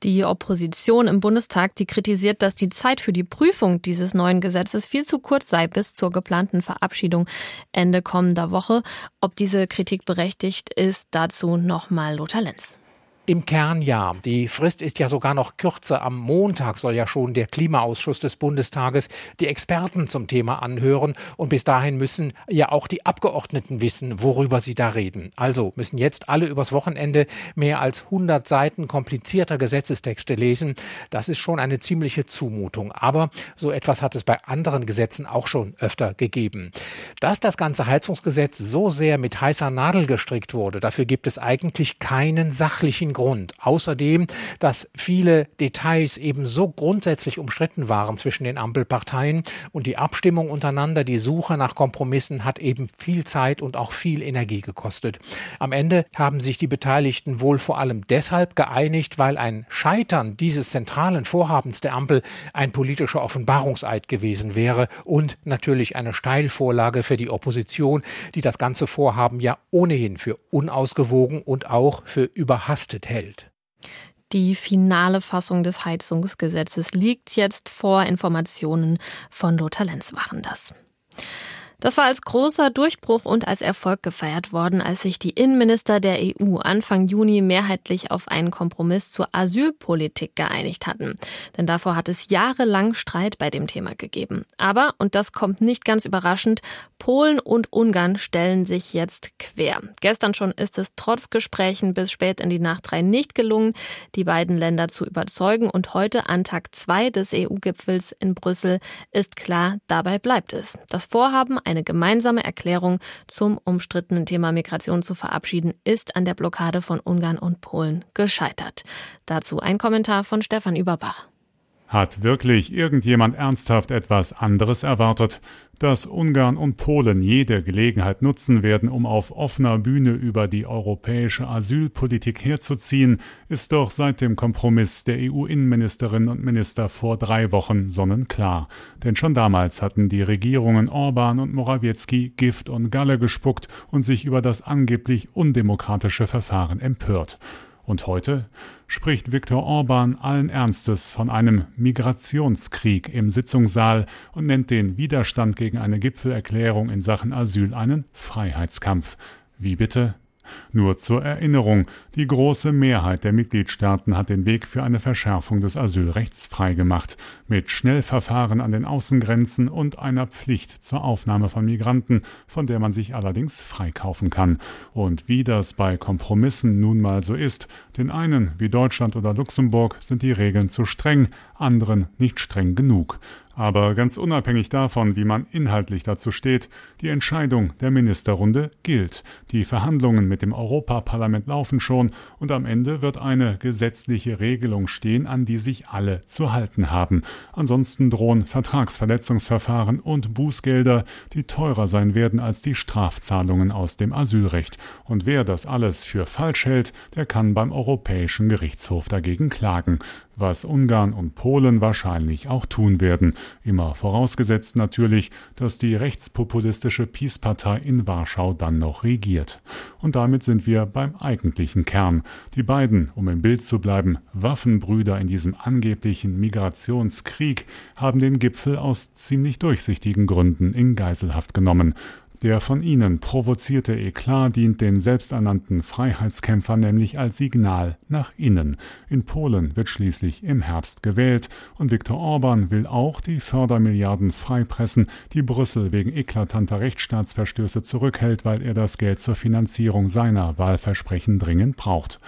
Die 0.04 0.24
Opposition 0.24 1.07
im 1.07 1.19
Bundestag, 1.19 1.75
die 1.75 1.86
kritisiert, 1.86 2.42
dass 2.42 2.56
die 2.56 2.69
Zeit 2.69 3.02
für 3.02 3.13
die 3.13 3.24
Prüfung 3.24 3.81
dieses 3.81 4.13
neuen 4.13 4.42
Gesetzes 4.42 4.86
viel 4.86 5.06
zu 5.06 5.19
kurz 5.19 5.50
sei 5.50 5.68
bis 5.68 5.94
zur 5.96 6.12
geplanten 6.12 6.62
Verabschiedung 6.62 7.28
Ende 7.72 8.02
kommender 8.02 8.52
Woche. 8.52 8.84
Ob 9.22 9.36
diese 9.36 9.68
Kritik 9.68 10.06
berechtigt 10.06 10.74
ist, 10.74 11.07
dazu 11.12 11.57
nochmal 11.57 12.16
Lothar 12.16 12.42
Lenz. 12.42 12.78
Im 13.27 13.44
Kern 13.44 13.81
ja. 13.81 14.13
Die 14.24 14.48
Frist 14.48 14.83
ist 14.83 15.00
ja 15.00 15.10
sogar 15.10 15.33
noch 15.33 15.57
kürzer. 15.57 16.04
Am 16.04 16.16
Montag 16.16 16.77
soll 16.77 16.94
ja 16.94 17.07
schon 17.07 17.33
der 17.33 17.48
Klimaausschuss 17.48 18.19
des 18.19 18.36
Bundestages 18.36 19.10
die 19.39 19.48
Experten 19.48 20.07
zum 20.07 20.27
Thema 20.27 20.62
anhören. 20.62 21.16
Und 21.36 21.50
bis 21.50 21.63
dahin 21.63 21.98
müssen 21.98 22.33
ja 22.48 22.72
auch 22.72 22.86
die 22.86 23.04
Abgeordneten 23.04 23.81
wissen, 23.81 24.22
worüber 24.22 24.62
sie 24.62 24.75
da 24.75 24.89
reden. 24.89 25.31
Also 25.38 25.74
müssen 25.75 25.98
jetzt 25.98 26.30
alle 26.30 26.45
übers 26.45 26.72
Wochenende 26.72 27.25
mehr 27.56 27.81
als 27.81 28.04
100 28.04 28.48
Seiten 28.48 28.88
komplizierter 28.88 29.57
Gesetzestexte 29.57 30.36
lesen. 30.36 30.75
Das 31.10 31.28
ist 31.28 31.39
schon 31.39 31.60
eine 31.60 31.80
ziemliche 31.80 32.28
Zumutung. 32.28 32.92
Aber 32.92 33.31
so 33.56 33.71
etwas 33.71 34.04
hat 34.04 34.13
es 34.13 34.24
bei 34.24 34.38
anderen 34.44 34.86
Gesetzen 34.86 35.25
auch 35.25 35.48
schon 35.48 35.74
öfter 35.80 36.13
gegeben. 36.13 36.71
Dass 37.21 37.39
das 37.39 37.57
ganze 37.57 37.88
Heizungsgesetz 37.88 38.60
so 38.60 38.92
sehr 38.92 39.18
mit 39.18 39.42
heißer 39.42 39.71
Nadel 39.71 40.06
gestrickt 40.06 40.54
wurde, 40.54 40.80
dafür 40.80 41.06
gibt 41.06 41.25
es 41.25 41.39
eigentlich 41.39 41.98
keinen 41.98 42.51
sachlichen 42.51 43.14
Grund. 43.15 43.53
Außerdem, 43.59 44.27
dass 44.59 44.88
viele 44.95 45.45
Details 45.59 46.17
eben 46.17 46.45
so 46.45 46.67
grundsätzlich 46.67 47.39
umstritten 47.39 47.89
waren 47.89 48.17
zwischen 48.17 48.44
den 48.44 48.59
Ampelparteien 48.59 49.41
und 49.71 49.88
die 49.88 49.97
Abstimmung 49.97 50.51
untereinander, 50.51 51.03
die 51.03 51.17
Suche 51.17 51.57
nach 51.57 51.73
Kompromissen 51.73 52.45
hat 52.45 52.59
eben 52.59 52.88
viel 53.00 53.23
Zeit 53.23 53.63
und 53.63 53.77
auch 53.77 53.91
viel 53.91 54.21
Energie 54.21 54.62
gekostet. 54.62 55.17
Am 55.57 55.71
Ende 55.71 56.06
haben 56.15 56.39
sich 56.39 56.59
die 56.59 56.67
Beteiligten 56.67 57.41
wohl 57.41 57.57
vor 57.57 57.79
allem 57.79 58.06
deshalb 58.06 58.56
geeinigt, 58.56 59.18
weil 59.18 59.38
ein 59.38 59.65
Scheitern 59.69 60.38
dieses 60.38 60.69
zentralen 60.69 61.25
Vorhabens 61.25 61.81
der 61.81 61.94
Ampel 61.94 62.21
ein 62.53 62.71
politischer 62.71 63.23
Offenbarungseid 63.23 64.07
gewesen 64.09 64.56
wäre 64.56 64.89
und 65.06 65.35
natürlich 65.45 65.95
eine 65.95 66.13
Steilvorlage 66.13 67.01
für 67.01 67.15
die 67.15 67.29
Opposition, 67.29 68.03
die 68.35 68.41
das 68.41 68.57
ganze 68.57 68.88
Vorhaben 68.88 69.39
ja 69.39 69.57
ohnehin 69.71 70.18
für 70.18 70.35
unausgewogen 70.51 71.41
und 71.41 71.69
auch 71.69 72.01
für 72.06 72.23
überhastet 72.23 73.05
hält. 73.07 73.52
Die 74.31 74.56
finale 74.56 75.22
Fassung 75.22 75.63
des 75.63 75.86
Heizungsgesetzes 75.86 76.92
liegt 76.92 77.36
jetzt 77.36 77.69
vor. 77.69 78.04
Informationen 78.04 78.98
von 79.30 79.57
Lothar 79.57 79.86
Lenz 79.86 80.13
waren 80.13 80.42
das. 80.42 80.74
Das 81.80 81.98
war 81.98 82.06
als 82.06 82.22
großer 82.22 82.69
Durchbruch 82.69 83.25
und 83.25 83.48
als 83.48 83.62
Erfolg 83.62 84.04
gefeiert 84.04 84.54
worden, 84.54 84.81
als 84.81 85.01
sich 85.01 85.19
die 85.19 85.31
Innenminister 85.31 86.00
der 86.00 86.19
EU 86.19 86.57
Anfang 86.57 87.07
Juni 87.07 87.42
mehrheitlich 87.42 88.12
auf 88.12 88.27
einen 88.27 88.51
Kompromiss 88.51 89.12
zur 89.12 89.27
Asylpolitik 89.31 90.36
geeinigt 90.36 90.88
hatten. 90.88 91.18
Denn 91.57 91.66
davor 91.66 91.95
hat 91.95 92.10
es 92.10 92.30
jahrelang 92.30 92.94
Streit 92.94 93.38
bei 93.38 93.50
dem 93.50 93.68
Thema 93.68 93.95
gegeben. 93.95 94.45
Aber, 94.57 94.94
und 94.98 95.16
das 95.16 95.31
kommt 95.31 95.62
nicht 95.62 95.86
ganz 95.86 96.06
überraschend, 96.06 96.62
Polen 96.98 97.39
und 97.39 97.72
Ungarn 97.72 98.18
stellen 98.18 98.66
sich 98.66 98.94
jetzt 98.94 99.38
quer. 99.38 99.81
Gestern 100.01 100.33
schon 100.33 100.51
ist 100.51 100.78
es 100.78 100.94
trotz 100.95 101.30
Gesprächen 101.30 101.94
bis 101.94 102.12
spät 102.12 102.39
in 102.39 102.50
die 102.50 102.60
Nacht 102.60 102.92
rein 102.92 103.10
nicht 103.10 103.36
gelungen, 103.36 103.74
die 104.16 104.24
beiden 104.24 104.57
Länder 104.57 104.88
zu 104.88 105.06
überzeugen. 105.06 105.69
Und 105.69 105.94
heute 105.94 106.30
an 106.30 106.44
Tag 106.44 106.74
zwei 106.74 107.10
des 107.10 107.33
EU-Gipfels 107.33 108.12
in 108.19 108.33
Brüssel 108.33 108.80
ist 109.12 109.36
klar, 109.36 109.78
dabei 109.88 110.19
bleibt 110.19 110.54
es. 110.54 110.78
Das 110.89 111.06
Vorhaben, 111.06 111.60
eine 111.65 111.83
gemeinsame 111.83 112.44
Erklärung 112.44 113.00
zum 113.27 113.57
umstrittenen 113.63 114.25
Thema 114.25 114.51
Migration 114.51 115.03
zu 115.03 115.15
verabschieden, 115.15 115.73
ist 115.83 116.15
an 116.15 116.25
der 116.25 116.33
Blockade 116.33 116.81
von 116.81 117.00
Ungarn 117.00 117.38
und 117.38 117.62
Polen 117.62 118.06
gescheitert. 118.13 118.83
Dazu 119.25 119.59
ein 119.59 119.77
Kommentar 119.77 120.23
von 120.23 120.41
Stefan 120.41 120.75
Überbach. 120.75 121.27
Hat 121.87 122.23
wirklich 122.23 122.73
irgendjemand 122.73 123.35
ernsthaft 123.35 123.92
etwas 123.92 124.33
anderes 124.33 124.81
erwartet? 124.81 125.39
Dass 125.77 126.07
Ungarn 126.07 126.57
und 126.57 126.77
Polen 126.77 127.21
jede 127.21 127.61
Gelegenheit 127.61 128.23
nutzen 128.23 128.63
werden, 128.63 128.89
um 128.89 129.06
auf 129.06 129.31
offener 129.31 129.77
Bühne 129.77 130.11
über 130.11 130.47
die 130.47 130.65
europäische 130.65 131.47
Asylpolitik 131.47 132.44
herzuziehen, 132.44 133.21
ist 133.49 133.71
doch 133.71 133.92
seit 133.92 134.19
dem 134.21 134.35
Kompromiss 134.35 135.04
der 135.04 135.18
EU-Innenministerinnen 135.31 136.30
und 136.30 136.44
Minister 136.44 136.89
vor 136.89 137.18
drei 137.18 137.51
Wochen 137.51 137.89
sonnenklar. 137.89 138.68
Denn 139.04 139.15
schon 139.15 139.35
damals 139.35 139.83
hatten 139.83 140.09
die 140.09 140.23
Regierungen 140.23 140.89
Orban 140.89 141.39
und 141.39 141.54
Morawiecki 141.54 142.33
Gift 142.35 142.69
und 142.69 142.89
Galle 142.89 143.19
gespuckt 143.19 143.68
und 143.92 144.01
sich 144.01 144.25
über 144.25 144.42
das 144.42 144.61
angeblich 144.63 145.35
undemokratische 145.35 146.25
Verfahren 146.25 146.80
empört. 146.80 147.37
Und 147.85 148.07
heute 148.07 148.49
spricht 148.87 149.31
Viktor 149.31 149.63
Orban 149.63 150.15
allen 150.15 150.49
Ernstes 150.49 151.11
von 151.11 151.30
einem 151.30 151.65
Migrationskrieg 151.77 153.13
im 153.13 153.30
Sitzungssaal 153.30 154.07
und 154.33 154.47
nennt 154.47 154.71
den 154.71 154.97
Widerstand 154.97 155.56
gegen 155.56 155.77
eine 155.77 155.99
Gipfelerklärung 155.99 156.89
in 156.89 157.01
Sachen 157.01 157.31
Asyl 157.31 157.73
einen 157.73 158.06
Freiheitskampf. 158.11 159.18
Wie 159.59 159.75
bitte? 159.75 160.15
Nur 160.71 160.97
zur 160.97 161.23
Erinnerung, 161.23 161.87
die 162.16 162.28
große 162.28 162.71
Mehrheit 162.71 163.23
der 163.23 163.33
Mitgliedstaaten 163.33 164.16
hat 164.18 164.30
den 164.30 164.45
Weg 164.45 164.66
für 164.66 164.83
eine 164.83 164.99
Verschärfung 164.99 165.61
des 165.61 165.78
Asylrechts 165.78 166.45
freigemacht, 166.47 167.18
mit 167.47 167.71
Schnellverfahren 167.71 168.61
an 168.61 168.71
den 168.71 168.85
Außengrenzen 168.85 169.68
und 169.68 169.99
einer 169.99 170.28
Pflicht 170.28 170.83
zur 170.83 171.04
Aufnahme 171.04 171.49
von 171.49 171.66
Migranten, 171.66 172.21
von 172.47 172.68
der 172.68 172.80
man 172.80 172.94
sich 172.94 173.16
allerdings 173.16 173.61
freikaufen 173.61 174.30
kann. 174.30 174.57
Und 174.94 175.28
wie 175.28 175.44
das 175.44 175.73
bei 175.73 175.97
Kompromissen 175.97 176.80
nun 176.80 177.02
mal 177.02 177.23
so 177.23 177.35
ist, 177.35 177.68
den 177.97 178.11
einen, 178.11 178.52
wie 178.57 178.69
Deutschland 178.69 179.16
oder 179.16 179.33
Luxemburg, 179.33 179.97
sind 180.02 180.21
die 180.21 180.31
Regeln 180.31 180.69
zu 180.69 180.85
streng, 180.85 181.30
anderen 181.56 182.07
nicht 182.18 182.40
streng 182.40 182.75
genug. 182.75 183.19
Aber 183.56 183.95
ganz 183.95 184.18
unabhängig 184.18 184.68
davon, 184.69 185.16
wie 185.16 185.24
man 185.24 185.47
inhaltlich 185.52 186.04
dazu 186.04 186.31
steht, 186.31 186.69
die 187.02 187.07
Entscheidung 187.07 187.74
der 187.80 187.90
Ministerrunde 187.90 188.69
gilt. 188.83 189.24
Die 189.52 189.64
Verhandlungen 189.64 190.28
mit 190.28 190.42
dem 190.42 190.52
Europaparlament 190.52 191.47
laufen 191.47 191.80
schon 191.80 192.12
und 192.38 192.52
am 192.52 192.66
Ende 192.66 193.02
wird 193.02 193.18
eine 193.18 193.57
gesetzliche 193.57 194.42
Regelung 194.42 194.88
stehen, 194.88 195.26
an 195.26 195.45
die 195.45 195.57
sich 195.57 195.88
alle 195.88 196.26
zu 196.26 196.52
halten 196.52 196.92
haben. 196.92 197.21
Ansonsten 197.54 198.09
drohen 198.09 198.45
Vertragsverletzungsverfahren 198.45 200.00
und 200.02 200.33
Bußgelder, 200.33 201.06
die 201.31 201.44
teurer 201.44 201.88
sein 201.88 202.14
werden 202.14 202.42
als 202.42 202.62
die 202.62 202.76
Strafzahlungen 202.76 203.71
aus 203.71 203.95
dem 203.95 204.12
Asylrecht. 204.12 204.78
Und 205.06 205.26
wer 205.26 205.45
das 205.45 205.66
alles 205.66 206.04
für 206.04 206.26
falsch 206.26 206.66
hält, 206.66 206.92
der 207.16 207.26
kann 207.26 207.54
beim 207.54 207.71
Europäischen 207.71 208.50
Gerichtshof 208.50 209.07
dagegen 209.07 209.50
klagen 209.50 210.00
was 210.35 210.65
Ungarn 210.65 211.13
und 211.13 211.35
Polen 211.35 211.81
wahrscheinlich 211.81 212.47
auch 212.47 212.65
tun 212.65 213.01
werden, 213.01 213.33
immer 213.63 213.95
vorausgesetzt 213.95 214.75
natürlich, 214.75 215.31
dass 215.56 215.77
die 215.77 215.95
rechtspopulistische 215.95 217.07
Peace-Partei 217.07 217.77
in 217.77 218.07
Warschau 218.07 218.54
dann 218.54 218.80
noch 218.80 219.04
regiert. 219.04 219.61
Und 219.99 220.15
damit 220.15 220.44
sind 220.44 220.68
wir 220.68 220.85
beim 220.85 221.15
eigentlichen 221.15 221.85
Kern. 221.85 222.23
Die 222.56 222.63
beiden, 222.63 223.11
um 223.15 223.27
im 223.27 223.42
Bild 223.42 223.63
zu 223.63 223.80
bleiben, 223.80 224.18
Waffenbrüder 224.33 225.19
in 225.19 225.27
diesem 225.27 225.56
angeblichen 225.56 226.39
Migrationskrieg 226.39 227.65
haben 227.95 228.19
den 228.19 228.39
Gipfel 228.39 228.77
aus 228.77 229.13
ziemlich 229.13 229.59
durchsichtigen 229.59 230.27
Gründen 230.27 230.73
in 230.73 230.95
Geiselhaft 230.95 231.54
genommen. 231.54 231.95
Der 232.42 232.59
von 232.59 232.83
ihnen 232.83 233.19
provozierte 233.19 233.94
Eklat 233.94 234.56
dient 234.56 234.81
den 234.81 234.99
selbsternannten 234.99 235.83
Freiheitskämpfern 235.83 236.81
nämlich 236.81 237.18
als 237.18 237.37
Signal 237.37 237.97
nach 238.09 238.33
innen. 238.37 238.77
In 239.09 239.23
Polen 239.23 239.75
wird 239.75 239.89
schließlich 239.89 240.44
im 240.44 240.61
Herbst 240.61 241.01
gewählt 241.01 241.49
und 241.77 241.92
Viktor 241.92 242.18
Orban 242.18 242.71
will 242.71 242.87
auch 242.87 243.21
die 243.21 243.39
Fördermilliarden 243.39 244.31
freipressen, 244.31 245.09
die 245.33 245.42
Brüssel 245.42 245.92
wegen 245.92 246.15
eklatanter 246.15 246.81
Rechtsstaatsverstöße 246.81 247.83
zurückhält, 247.83 248.44
weil 248.44 248.61
er 248.61 248.73
das 248.73 248.97
Geld 248.97 249.19
zur 249.19 249.35
Finanzierung 249.35 250.09
seiner 250.09 250.57
Wahlversprechen 250.57 251.39
dringend 251.39 251.77
braucht 251.77 252.19